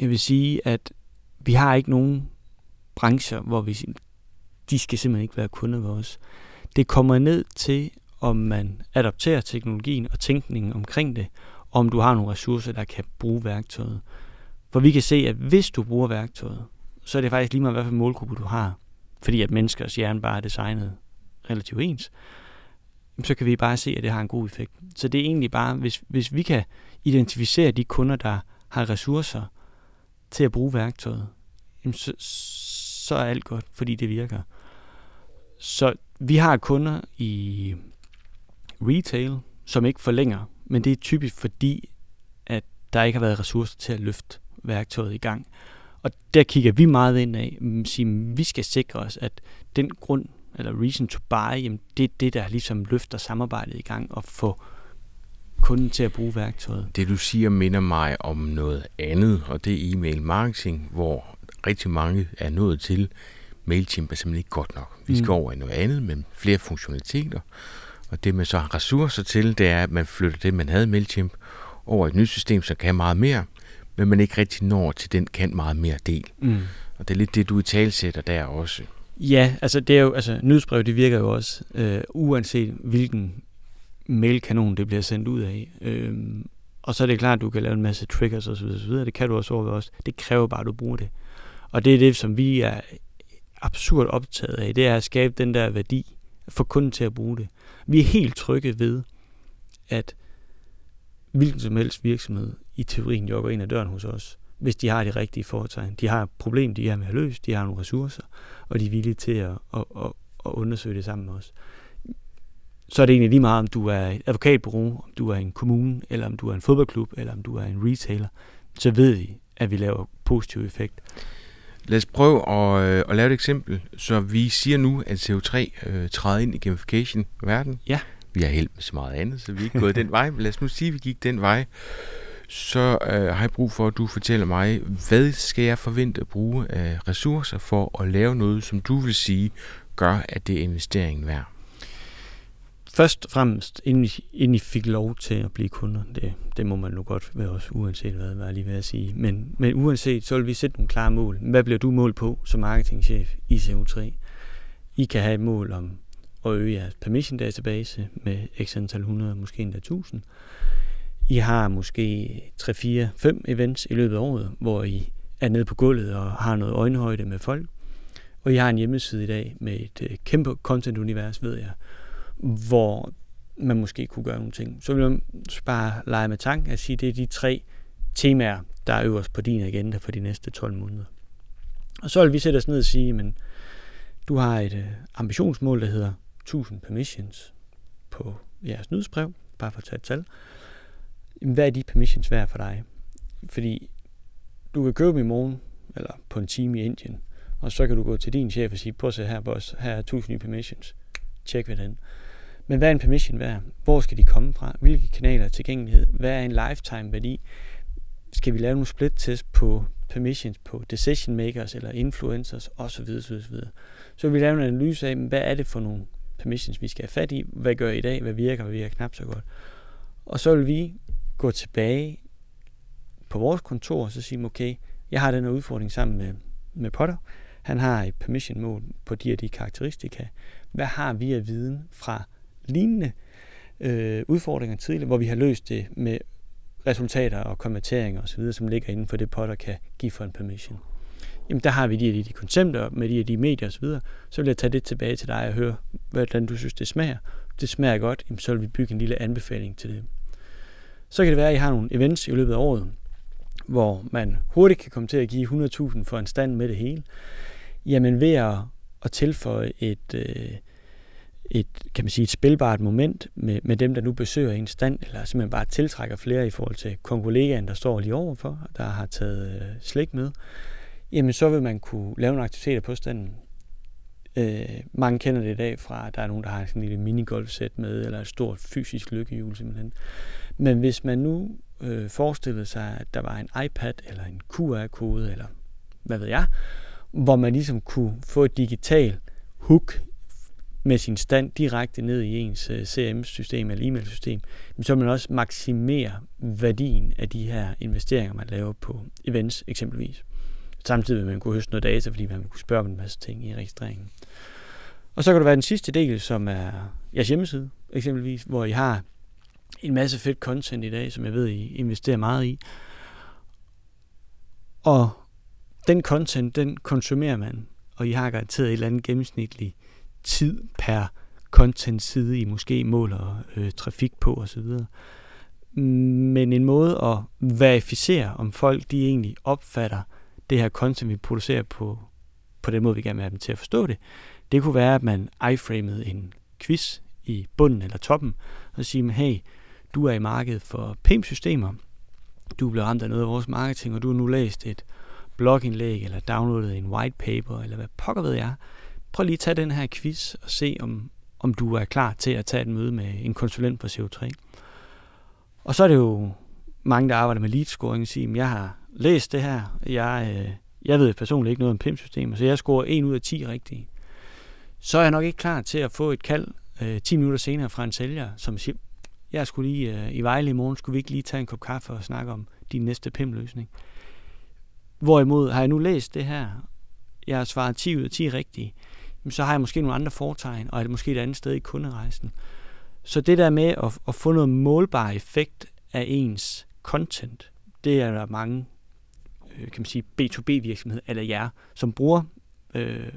[0.00, 0.92] jeg vil sige, at
[1.38, 2.28] vi har ikke nogen
[2.94, 3.78] brancher, hvor vi
[4.70, 6.18] de skal simpelthen ikke være kunder ved os.
[6.76, 11.26] Det kommer ned til, om man adopterer teknologien og tænkningen omkring det,
[11.70, 14.00] og om du har nogle ressourcer, der kan bruge værktøjet.
[14.72, 16.64] For vi kan se, at hvis du bruger værktøjet,
[17.04, 18.74] så er det faktisk lige meget, hvad for målgruppe du har.
[19.22, 20.96] Fordi at menneskers hjerne bare er designet
[21.50, 22.12] relativt ens.
[23.24, 24.72] Så kan vi bare se, at det har en god effekt.
[24.96, 26.64] Så det er egentlig bare, hvis, hvis vi kan
[27.04, 28.38] identificere de kunder, der
[28.68, 29.42] har ressourcer
[30.30, 31.28] til at bruge værktøjet,
[31.84, 34.40] jamen så, så er alt godt, fordi det virker.
[35.58, 37.74] Så vi har kunder i
[38.80, 41.88] retail, som ikke forlænger, men det er typisk fordi,
[42.46, 45.46] at der ikke har været ressourcer til at løfte værktøjet i gang.
[46.02, 49.32] Og der kigger vi meget ind af, mm, at vi skal sikre os, at
[49.76, 50.26] den grund,
[50.58, 54.24] eller reason to buy, jamen det er det, der ligesom løfter samarbejdet i gang og
[54.24, 54.64] får
[55.60, 56.88] kunden til at bruge værktøjet.
[56.96, 61.90] Det du siger minder mig om noget andet, og det er e-mail marketing, hvor rigtig
[61.90, 63.08] mange er nået til,
[63.64, 64.98] MailChimp er simpelthen ikke godt nok.
[65.06, 65.32] Vi skal mm.
[65.32, 67.40] over i noget andet med flere funktionaliteter,
[68.10, 70.84] og det man så har ressourcer til, det er, at man flytter det, man havde
[70.84, 71.32] i MailChimp,
[71.86, 73.44] over et nyt system, som kan meget mere,
[73.96, 76.24] men man ikke rigtig når til den kan meget mere del.
[76.38, 76.60] Mm.
[76.98, 78.82] Og det er lidt det, du i talsætter der også.
[79.20, 83.42] Ja, altså det er jo, altså nyhedsbrev, det virker jo også, øh, uanset hvilken
[84.06, 85.70] mailkanon det bliver sendt ud af.
[85.80, 86.14] Øh,
[86.82, 88.66] og så er det klart, at du kan lave en masse triggers osv.
[88.66, 88.92] osv.
[88.92, 89.90] Det kan du også over også.
[90.06, 91.08] Det kræver bare, at du bruger det.
[91.70, 92.80] Og det er det, som vi er
[93.62, 94.74] absurd optaget af.
[94.74, 96.16] Det er at skabe den der værdi,
[96.48, 97.48] for kunden til at bruge det.
[97.86, 99.02] Vi er helt trygge ved,
[99.88, 100.14] at
[101.32, 105.04] hvilken som helst virksomhed i teorien jogger ind ad døren hos os, hvis de har
[105.04, 105.94] de rigtige foretegn.
[106.00, 108.22] De har et problem, de er med at løse, de har nogle ressourcer,
[108.68, 110.12] og de er villige til at, at, at,
[110.46, 111.52] at undersøge det sammen med os.
[112.88, 115.52] Så er det egentlig lige meget, om du er et advokatbureau, om du er en
[115.52, 118.28] kommune, eller om du er en fodboldklub, eller om du er en retailer,
[118.78, 121.00] så ved vi, at vi laver positiv effekt.
[121.88, 123.80] Lad os prøve at, øh, at lave et eksempel.
[123.96, 127.80] Så vi siger nu, at CO3 øh, træder ind i gamification-verden.
[127.86, 128.00] Ja.
[128.34, 130.30] Vi har held med så meget andet, så vi er ikke gået den vej.
[130.30, 131.64] Men lad os nu sige, at vi gik den vej
[132.54, 136.28] så øh, har jeg brug for, at du fortæller mig, hvad skal jeg forvente at
[136.28, 139.50] bruge af ressourcer for at lave noget, som du vil sige,
[139.96, 141.44] gør, at det er investeringen værd?
[142.94, 146.66] Først og fremmest, inden I, inden I fik lov til at blive kunder, det, det
[146.66, 149.12] må man nu godt være også, uanset hvad, hvad jeg lige at sige.
[149.16, 151.38] Men, men uanset, så vil vi sætte nogle klare mål.
[151.42, 154.00] Hvad bliver du mål på som marketingchef i CO3?
[154.96, 155.98] I kan have et mål om
[156.46, 160.22] at øge jeres permission database med x antal 100, måske endda 1000.
[161.28, 165.64] I har måske 3, 4, 5 events i løbet af året, hvor I er nede
[165.64, 167.66] på gulvet og har noget øjenhøjde med folk.
[168.42, 171.70] Og I har en hjemmeside i dag med et øh, kæmpe content-univers, ved jeg,
[172.68, 173.12] hvor
[173.56, 174.78] man måske kunne gøre nogle ting.
[174.82, 175.18] Så vil jeg
[175.64, 177.62] bare lege med tanken at sige, at det er de tre
[178.14, 181.04] temaer, der er øverst på din agenda for de næste 12 måneder.
[182.02, 183.38] Og så vil vi sætte os ned og sige, men
[184.28, 187.54] du har et øh, ambitionsmål, der hedder 1000 permissions
[188.10, 188.34] på
[188.66, 190.24] jeres nyhedsbrev, bare for at tage et tal.
[191.42, 192.82] Hvad er de permissions værd for dig?
[193.48, 193.90] Fordi
[194.74, 195.60] du kan købe i morgen,
[195.96, 197.20] eller på en time i Indien,
[197.60, 199.74] og så kan du gå til din chef og sige, prøv at se her, boss,
[199.78, 200.94] her er 1000 nye permissions.
[201.44, 201.98] Tjek ved den.
[202.66, 203.62] Men hvad er en permission værd?
[203.84, 204.76] Hvor skal de komme fra?
[204.80, 206.06] Hvilke kanaler er tilgængelighed?
[206.06, 207.40] Hvad er en lifetime værdi?
[208.32, 213.02] Skal vi lave nogle split test på permissions på decision makers eller influencers osv.
[213.02, 213.34] osv.
[213.34, 213.56] osv.
[214.16, 216.06] Så vil vi lave en analyse af, hvad er det for nogle
[216.38, 217.44] permissions, vi skal have fat i?
[217.46, 218.22] Hvad gør I i dag?
[218.22, 218.62] Hvad virker?
[218.62, 219.44] Hvad virker knap så godt?
[220.26, 220.94] Og så vil vi
[221.38, 222.20] gå tilbage
[223.28, 224.74] på vores kontor og så sige, okay,
[225.10, 226.34] jeg har den her udfordring sammen med,
[226.74, 227.16] med Potter.
[227.62, 230.26] Han har et permission mål på de og de karakteristika.
[230.72, 232.22] Hvad har vi af viden fra
[232.64, 233.12] lignende
[233.80, 236.18] øh, udfordringer tidligere, hvor vi har løst det med
[236.86, 240.78] resultater og konverteringer osv., som ligger inden for det, Potter kan give for en permission.
[241.48, 244.42] Jamen, der har vi de de, de koncepter med de de medier osv., så, så
[244.42, 245.76] vil jeg tage det tilbage til dig og høre,
[246.10, 247.16] hvordan du synes, det smager.
[247.60, 250.04] Det smager godt, jamen, så vil vi bygge en lille anbefaling til det.
[251.08, 252.90] Så kan det være, at I har nogle events i løbet af året,
[253.66, 257.02] hvor man hurtigt kan komme til at give 100.000 for en stand med det hele.
[257.86, 258.54] Jamen ved at,
[259.02, 260.50] at tilføje et, øh,
[261.50, 264.98] et, kan man sige, et spilbart moment med, med dem, der nu besøger en stand,
[265.02, 269.06] eller simpelthen bare tiltrækker flere i forhold til kollegaen, der står lige overfor, der har
[269.06, 270.30] taget øh, slik med,
[271.12, 273.34] jamen så vil man kunne lave nogle aktiviteter på standen.
[274.36, 276.88] Øh, mange kender det i dag fra, at der er nogen, der har sådan en
[276.88, 279.92] lille minigolfsæt med, eller et stort fysisk lykkehjul simpelthen.
[280.56, 285.32] Men hvis man nu øh, forestillede sig, at der var en iPad, eller en QR-kode,
[285.32, 285.46] eller
[286.02, 286.46] hvad ved jeg,
[287.10, 289.16] hvor man ligesom kunne få et digital
[289.56, 290.00] hook
[290.82, 294.40] med sin stand direkte ned i ens øh, CRM-system eller e-mail-system,
[294.82, 300.24] så vil man også maksimere værdien af de her investeringer, man laver på events eksempelvis.
[300.86, 303.18] Samtidig vil man kunne høste noget data, fordi man vil kunne spørge om en masse
[303.18, 304.10] ting i registreringen.
[305.14, 306.72] Og så kan det være den sidste del, som er
[307.14, 309.02] jeres hjemmeside, eksempelvis, hvor I har
[309.82, 312.58] en masse fedt content i dag, som jeg ved, I investerer meget i.
[314.82, 315.10] Og
[315.86, 317.66] den content, den konsumerer man,
[317.96, 319.74] og I har garanteret et eller andet gennemsnitlig
[320.22, 321.06] tid per
[321.50, 324.66] content-side, I måske måler øh, trafik på osv.
[325.72, 327.18] Men en måde at
[327.58, 330.02] verificere, om folk de egentlig opfatter
[330.50, 331.98] det her content, vi producerer på,
[332.62, 333.98] på den måde, vi gerne vil have dem til at forstå det,
[334.52, 338.34] det kunne være, at man iframede en quiz i bunden eller toppen,
[338.74, 339.38] og sige, hey,
[339.94, 341.72] du er i markedet for PIM-systemer,
[342.60, 344.84] du bliver ramt af noget af vores marketing, og du har nu læst et
[345.36, 348.54] blogindlæg, eller downloadet en white paper, eller hvad pokker ved jeg,
[349.12, 352.30] prøv lige at tage den her quiz og se, om, om du er klar til
[352.30, 354.30] at tage et møde med en konsulent på CO3.
[355.64, 356.30] Og så er det jo
[356.82, 360.34] mange, der arbejder med lead scoring, og siger, at jeg har læs det her, jeg,
[360.36, 360.50] øh,
[360.84, 363.88] jeg ved personligt ikke noget om PIM-systemet, så jeg scorer 1 ud af 10 rigtige.
[364.80, 366.46] Så er jeg nok ikke klar til at få et kald
[366.82, 368.76] øh, 10 minutter senere fra en sælger, som siger,
[369.32, 371.60] jeg skulle lige øh, i Vejle i morgen, skulle vi ikke lige tage en kop
[371.60, 373.68] kaffe og snakke om din næste PIM-løsning.
[374.98, 376.48] Hvorimod har jeg nu læst det her,
[377.26, 378.74] jeg har svaret 10 ud af 10 rigtige,
[379.30, 381.58] så har jeg måske nogle andre foretegn, og er det måske et andet sted i
[381.58, 382.32] kunderejsen.
[383.02, 387.50] Så det der med at, at få noget målbar effekt af ens content,
[387.84, 388.66] det er der mange
[389.58, 392.22] øh, kan man sige, B2B-virksomhed, eller jer, som bruger,
[392.74, 393.08] øh,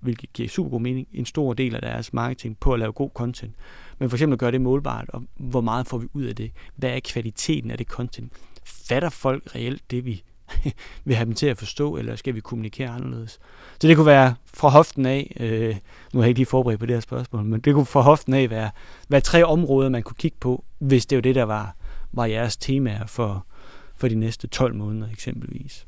[0.00, 3.10] hvilket giver super god mening, en stor del af deres marketing på at lave god
[3.14, 3.54] content.
[3.98, 6.50] Men for eksempel at gøre det målbart, og hvor meget får vi ud af det?
[6.76, 8.32] Hvad er kvaliteten af det content?
[8.64, 10.22] Fatter folk reelt det, vi
[11.04, 13.40] vil have dem til at forstå, eller skal vi kommunikere anderledes?
[13.80, 15.76] Så det kunne være fra hoften af, øh,
[16.12, 18.34] nu har jeg ikke lige forberedt på det her spørgsmål, men det kunne fra hoften
[18.34, 18.70] af være,
[19.08, 21.76] være tre områder, man kunne kigge på, hvis det var det, der var,
[22.12, 23.46] var jeres temaer for,
[24.00, 25.86] for de næste 12 måneder eksempelvis.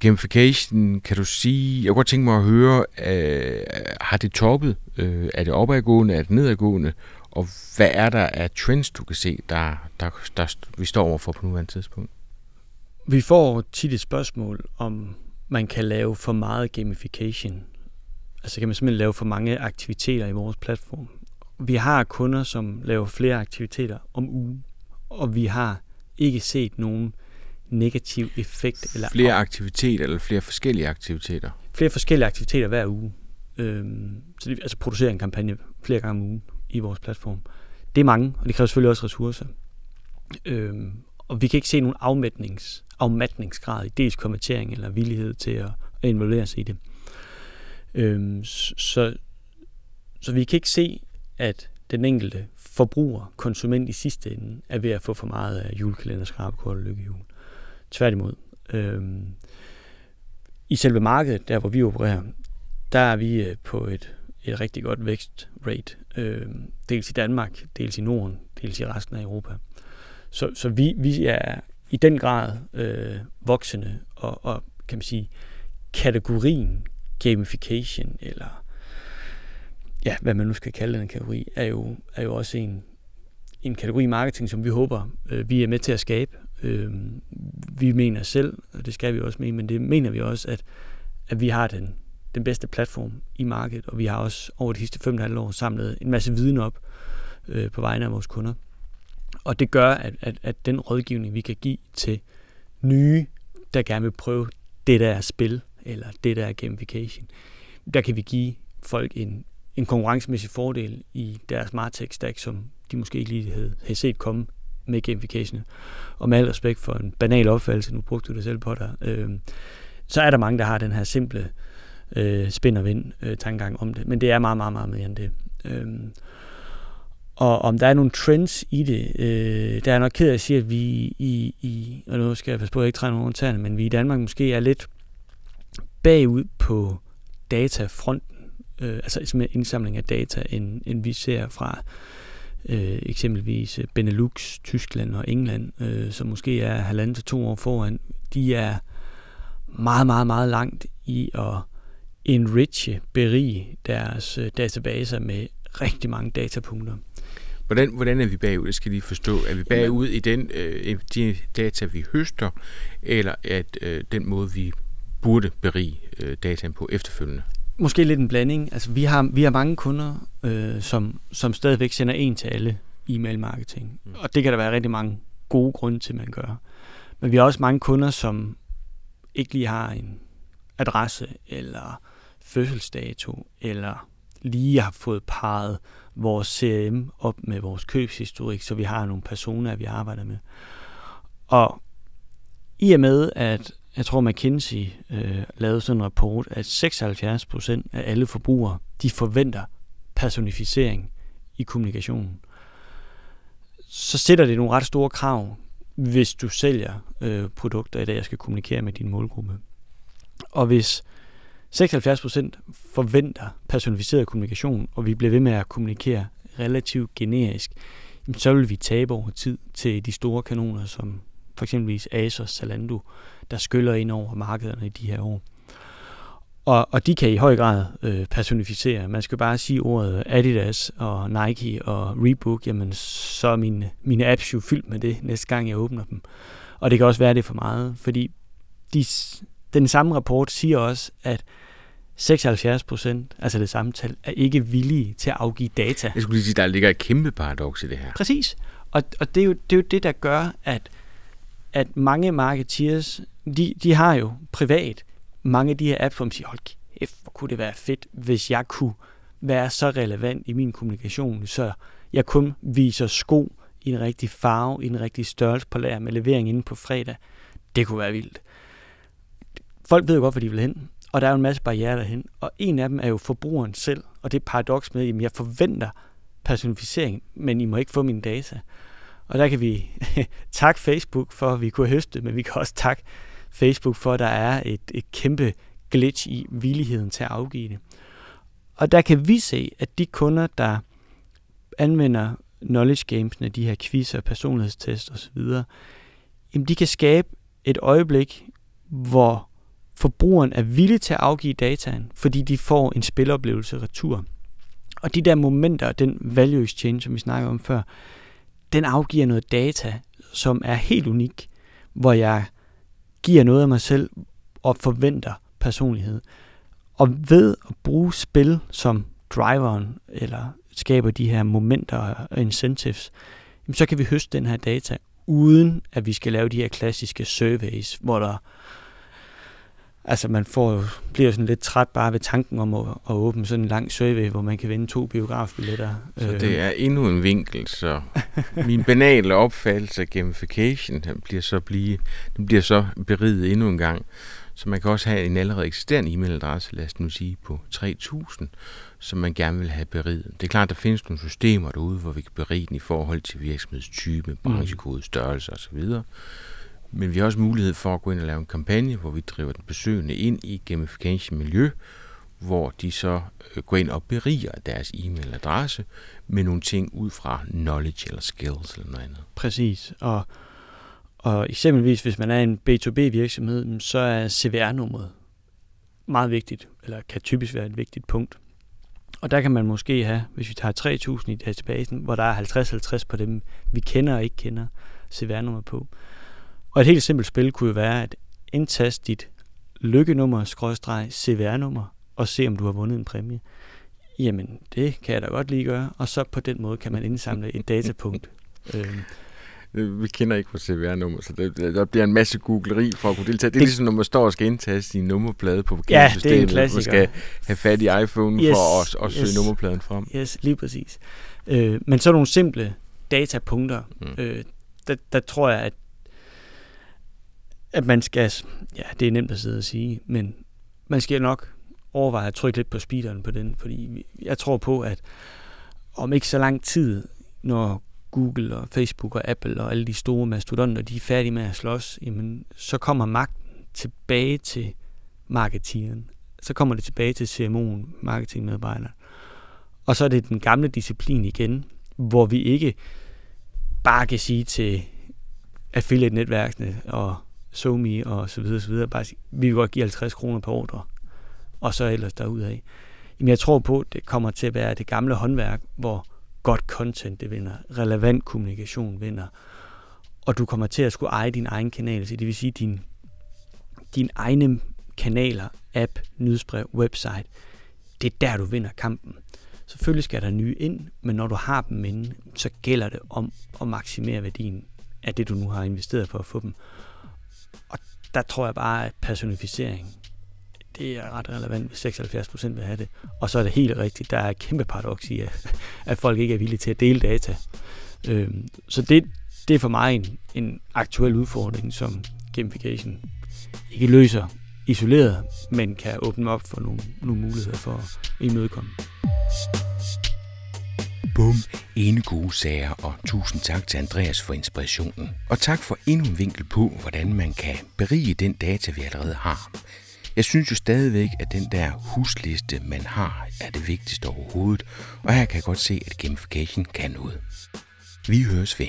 [0.00, 3.62] Gamification, kan du sige, jeg kunne godt tænke mig at høre, øh,
[4.00, 4.76] har det toppet?
[4.96, 6.92] Øh, er det opadgående, er det nedadgående?
[7.30, 7.46] Og
[7.76, 11.46] hvad er der af trends, du kan se, der, der, der vi står overfor på
[11.46, 12.10] nuværende tidspunkt?
[13.06, 15.14] Vi får tit et spørgsmål, om
[15.48, 17.64] man kan lave for meget gamification.
[18.42, 21.08] Altså kan man simpelthen lave for mange aktiviteter i vores platform.
[21.58, 24.64] Vi har kunder, som laver flere aktiviteter om ugen,
[25.08, 25.80] og vi har
[26.18, 27.14] ikke set nogen
[27.68, 28.94] negativ effekt.
[28.94, 31.50] Eller flere aktiviteter, eller flere forskellige aktiviteter?
[31.74, 33.12] Flere forskellige aktiviteter hver uge.
[33.58, 37.40] Øhm, så det, altså producere en kampagne flere gange om ugen i vores platform.
[37.94, 39.46] Det er mange, og det kræver selvfølgelig også ressourcer.
[40.44, 45.50] Øhm, og vi kan ikke se nogen afmætnings, afmatningsgrad i dels konvertering eller villighed til
[45.50, 45.70] at,
[46.02, 46.76] at involvere sig i det.
[47.94, 49.16] Øhm, så,
[50.20, 51.00] så vi kan ikke se,
[51.38, 55.72] at den enkelte forbruger, konsument i sidste ende, er ved at få for meget af
[55.80, 57.16] julekalender, skrabekort og lykkehjul.
[57.90, 58.32] Tværtimod.
[58.72, 59.34] Øhm,
[60.68, 62.22] I selve markedet, der hvor vi opererer,
[62.92, 64.14] der er vi øh, på et,
[64.44, 65.96] et rigtig godt vækstrate.
[66.16, 69.54] Øhm, dels i Danmark, dels i Norden, dels i resten af Europa.
[70.30, 71.60] Så, så vi, vi er
[71.90, 75.30] i den grad øh, voksende, og, og kan man sige,
[75.92, 76.86] kategorien
[77.18, 78.63] gamification, eller
[80.04, 82.84] ja, hvad man nu skal kalde den kategori, er jo, er jo også en,
[83.62, 86.36] en kategori marketing, som vi håber, øh, vi er med til at skabe.
[86.62, 86.92] Øh,
[87.72, 90.62] vi mener selv, og det skal vi også mene, men det mener vi også, at,
[91.28, 91.94] at vi har den,
[92.34, 95.98] den bedste platform i markedet, og vi har også over de sidste 5,5 år samlet
[96.00, 96.78] en masse viden op
[97.48, 98.54] øh, på vegne af vores kunder.
[99.44, 102.20] Og det gør, at, at, at den rådgivning, vi kan give til
[102.80, 103.26] nye,
[103.74, 104.48] der gerne vil prøve
[104.86, 107.26] det der spil, eller det der gamification,
[107.94, 109.44] der kan vi give folk en,
[109.76, 114.18] en konkurrencemæssig fordel i deres Martech stack, som de måske ikke lige havde, havde set
[114.18, 114.46] komme
[114.86, 115.64] med gamification.
[116.18, 118.92] Og med al respekt for en banal opfattelse, nu brugte du det selv på dig,
[119.00, 119.30] øh,
[120.06, 121.50] så er der mange, der har den her simple
[122.16, 124.06] øh, spin og vind øh, tankegang om det.
[124.06, 125.30] Men det er meget, meget, meget mere end det.
[125.64, 125.86] Øh,
[127.36, 130.40] og om der er nogle trends i det, øh, der er nok ked af at
[130.40, 130.76] sige, at vi
[131.18, 133.76] i, i og nu skal jeg passe på, at jeg ikke træner nogen tæerne, men
[133.76, 134.86] vi i Danmark måske er lidt
[136.02, 136.98] bagud på
[137.50, 138.33] datafronten,
[138.80, 141.82] øh, altså med indsamling af data, end, end vi ser fra
[142.68, 148.00] øh, eksempelvis Benelux, Tyskland og England, øh, som måske er halvanden til to år foran.
[148.34, 148.78] De er
[149.66, 151.56] meget, meget, meget langt i at
[152.24, 155.46] enriche, berige deres øh, databaser med
[155.80, 156.96] rigtig mange datapunkter.
[157.66, 158.66] Hvordan, hvordan er vi bagud?
[158.66, 159.36] Det skal lige forstå.
[159.48, 162.50] Er vi bagud i den, øh, de data, vi høster,
[163.02, 164.72] eller at øh, den måde, vi
[165.22, 167.42] burde berige øh, dataen på efterfølgende?
[167.76, 168.72] Måske lidt en blanding.
[168.72, 172.78] Altså, vi har, vi har mange kunder, øh, som, som stadigvæk sender en til alle
[173.08, 174.00] e-mail marketing.
[174.04, 174.14] Mm.
[174.18, 176.60] Og det kan der være rigtig mange gode grunde til, man gør.
[177.20, 178.56] Men vi har også mange kunder, som
[179.34, 180.20] ikke lige har en
[180.78, 182.00] adresse, eller
[182.40, 184.08] fødselsdato, eller
[184.42, 185.78] lige har fået parret
[186.14, 190.38] vores CRM op med vores købshistorik, så vi har nogle personer, vi arbejder med.
[191.46, 191.82] Og
[192.78, 197.86] i og med, at jeg tror McKinsey øh, lavede sådan en rapport, at 76 procent
[197.92, 199.64] af alle forbrugere, de forventer
[200.14, 201.10] personificering
[201.58, 202.40] i kommunikationen.
[203.88, 205.56] Så sætter det nogle ret store krav,
[205.94, 209.58] hvis du sælger øh, produkter i dag, jeg skal kommunikere med din målgruppe.
[210.50, 211.02] Og hvis
[211.70, 212.58] 76 procent
[212.94, 216.26] forventer personificeret kommunikation, og vi bliver ved med at kommunikere
[216.58, 217.72] relativt generisk,
[218.36, 221.20] så vil vi tabe over tid til de store kanoner, som
[221.56, 223.00] for eksempel Asos, Zalando,
[223.50, 225.42] der skyller ind over markederne i de her år.
[226.64, 229.08] Og, og de kan i høj grad øh, personificere.
[229.08, 234.26] Man skal bare sige ordet Adidas og Nike og Reebok, jamen så er mine, mine
[234.26, 236.22] apps jo fyldt med det næste gang, jeg åbner dem.
[236.80, 238.30] Og det kan også være det for meget, fordi
[238.94, 239.04] de,
[239.74, 241.44] den samme rapport siger også, at
[242.16, 246.12] 76 procent, altså det samme tal, er ikke villige til at afgive data.
[246.14, 248.12] Jeg skulle lige sige, der ligger et kæmpe paradoks i det her.
[248.16, 248.56] Præcis.
[248.90, 250.90] Og, og det, er jo, det er jo det, der gør, at,
[251.72, 255.04] at mange marketeers, de, de har jo privat
[255.42, 256.58] mange af de her apps, hvor man siger, hold
[256.98, 258.94] kæft, hvor kunne det være fedt, hvis jeg kunne
[259.40, 261.72] være så relevant i min kommunikation, så
[262.12, 266.12] jeg kun viser sko i en rigtig farve, i en rigtig størrelse på lager med
[266.12, 267.16] levering inden på fredag.
[267.76, 268.42] Det kunne være vildt.
[269.88, 270.90] Folk ved jo godt, hvor de vil hen.
[271.12, 272.24] Og der er jo en masse barriere derhen.
[272.40, 274.04] Og en af dem er jo forbrugeren selv.
[274.22, 275.90] Og det er paradoks med, at jeg forventer
[276.44, 278.60] personificering, men I må ikke få mine data.
[279.28, 279.90] Og der kan vi
[280.52, 283.02] takke Facebook for, at vi kunne høste, men vi kan også takke
[283.54, 285.52] Facebook for, at der er et, et kæmpe
[285.90, 287.78] glitch i villigheden til at afgive det.
[288.76, 290.78] Og der kan vi se, at de kunder, der
[291.78, 295.42] anvender knowledge gamesene, de her quizzer, personlighedstest osv.,
[296.54, 297.28] jamen de kan skabe
[297.64, 298.44] et øjeblik,
[298.88, 299.48] hvor
[299.94, 304.24] forbrugeren er villig til at afgive dataen, fordi de får en spiloplevelse retur.
[305.02, 307.82] og de der momenter, den value exchange, som vi snakkede om før,
[308.72, 310.00] den afgiver noget data,
[310.32, 311.48] som er helt unik,
[311.92, 312.44] hvor jeg
[313.24, 314.10] giver noget af mig selv
[314.62, 316.20] og forventer personlighed.
[316.94, 321.98] Og ved at bruge spil som driveren, eller skaber de her momenter
[322.30, 323.12] og incentives,
[323.72, 324.96] så kan vi høste den her data,
[325.26, 328.36] uden at vi skal lave de her klassiske surveys, hvor der
[330.04, 333.64] Altså man får, bliver sådan lidt træt bare ved tanken om at, at åbne sådan
[333.64, 335.94] en lang survey, hvor man kan vinde to biografbilletter.
[336.16, 336.54] Så det øh.
[336.54, 338.00] er endnu en vinkel, så
[338.66, 341.98] min banale opfattelse af gamification den bliver så, blive,
[342.36, 344.06] den bliver så beriget endnu en gang.
[344.54, 348.48] Så man kan også have en allerede eksisterende e-mailadresse, lad os nu sige på 3000,
[348.98, 350.30] som man gerne vil have beriget.
[350.40, 353.20] Det er klart, der findes nogle systemer derude, hvor vi kan berige den i forhold
[353.20, 355.82] til virksomhedstype, branchekode, størrelse osv.
[356.96, 359.20] Men vi har også mulighed for at gå ind og lave en kampagne, hvor vi
[359.20, 361.70] driver den besøgende ind i gamification-miljø,
[362.38, 363.20] hvor de så
[363.56, 365.84] øh, går ind og beriger deres e-mailadresse
[366.28, 369.24] med nogle ting ud fra knowledge eller skills eller noget andet.
[369.34, 370.26] Præcis, og,
[371.18, 375.10] og eksempelvis hvis man er en B2B-virksomhed, så er CVR-nummeret
[376.06, 378.38] meget vigtigt, eller kan typisk være et vigtigt punkt.
[379.20, 382.96] Og der kan man måske have, hvis vi tager 3.000 i databasen, hvor der er
[382.98, 383.42] 50-50 på dem,
[383.72, 384.66] vi kender og ikke kender
[385.12, 385.86] CVR-nummer på.
[386.74, 388.16] Og et helt simpelt spil kunne jo være at
[388.52, 389.28] indtaste dit
[389.80, 393.40] lykkenummer, skrådstreg, CVR-nummer, og se, om du har vundet en præmie.
[394.18, 395.90] Jamen, det kan jeg da godt lige gøre.
[395.98, 398.30] Og så på den måde kan man indsamle et datapunkt.
[398.74, 399.00] øhm.
[399.72, 403.26] Vi kender ikke på CVR-nummer, så der, der bliver en masse googleri for at kunne
[403.26, 403.50] deltage.
[403.50, 406.32] Det er det, ligesom, når man står og skal indtage sin nummerplade på parkeringssystemet.
[406.32, 406.92] Ja, det er en klassiker.
[406.92, 410.06] Man skal have fat i iPhone yes, for at, at søge yes, nummerpladen frem.
[410.16, 410.98] Yes, lige præcis.
[411.46, 412.74] Øh, men så nogle simple
[413.10, 414.22] datapunkter, mm.
[414.22, 414.44] øh,
[414.86, 415.72] der, der tror jeg, at
[417.74, 418.32] at man skal,
[418.76, 420.34] ja, det er nemt at sidde og sige, men
[420.88, 421.54] man skal nok
[421.92, 425.00] overveje at trykke lidt på speederen på den, fordi jeg tror på, at
[425.94, 427.08] om ikke så lang tid,
[427.42, 431.42] når Google og Facebook og Apple og alle de store mastodonter, de er færdige med
[431.42, 434.74] at slås, jamen, så kommer magten tilbage til
[435.28, 436.10] marketingen.
[436.42, 438.88] Så kommer det tilbage til CMO'en, marketingmedarbejderen.
[439.86, 441.64] Og så er det den gamle disciplin igen,
[441.96, 442.74] hvor vi ikke
[443.84, 444.82] bare kan sige til
[445.72, 447.16] affiliate-netværkene og
[447.54, 448.88] SoMe og så videre, så videre.
[448.88, 450.82] Bare sige, vi vil godt give 50 kroner per ordre,
[451.60, 452.62] og så ellers derudaf.
[453.20, 456.06] Jamen jeg tror på, at det kommer til at være det gamle håndværk, hvor
[456.42, 459.26] godt content det vinder, relevant kommunikation vinder,
[460.26, 462.80] og du kommer til at skulle eje din egen kanal, så det vil sige din,
[463.94, 464.60] din egne
[464.96, 467.24] kanaler, app, nyhedsbrev, website,
[468.00, 469.16] det er der, du vinder kampen.
[469.66, 473.32] Selvfølgelig skal der nye ind, men når du har dem inde, så gælder det om
[473.60, 474.64] at maksimere værdien
[475.02, 476.54] af det, du nu har investeret for at få dem
[478.14, 479.94] der tror jeg bare, at personificering,
[480.78, 482.88] det er ret relevant, hvis 76 procent vil have det.
[483.20, 485.54] Og så er det helt rigtigt, der er et kæmpe paradoks i, at,
[485.86, 487.36] at folk ikke er villige til at dele data.
[488.08, 489.04] Øhm, så det,
[489.48, 493.00] det er for mig en, en aktuel udfordring, som gamification
[493.72, 494.28] ikke løser
[494.66, 498.70] isoleret, men kan åbne op for nogle, nogle muligheder for at imødekomme.
[501.14, 501.34] Bum,
[501.76, 505.10] ene gode sager, og tusind tak til Andreas for inspirationen.
[505.28, 509.14] Og tak for endnu en vinkel på, hvordan man kan berige den data, vi allerede
[509.14, 509.50] har.
[510.16, 514.66] Jeg synes jo stadigvæk, at den der husliste, man har, er det vigtigste overhovedet,
[515.02, 517.20] og her kan jeg godt se, at gamification kan noget.
[518.08, 518.68] Vi høres ved.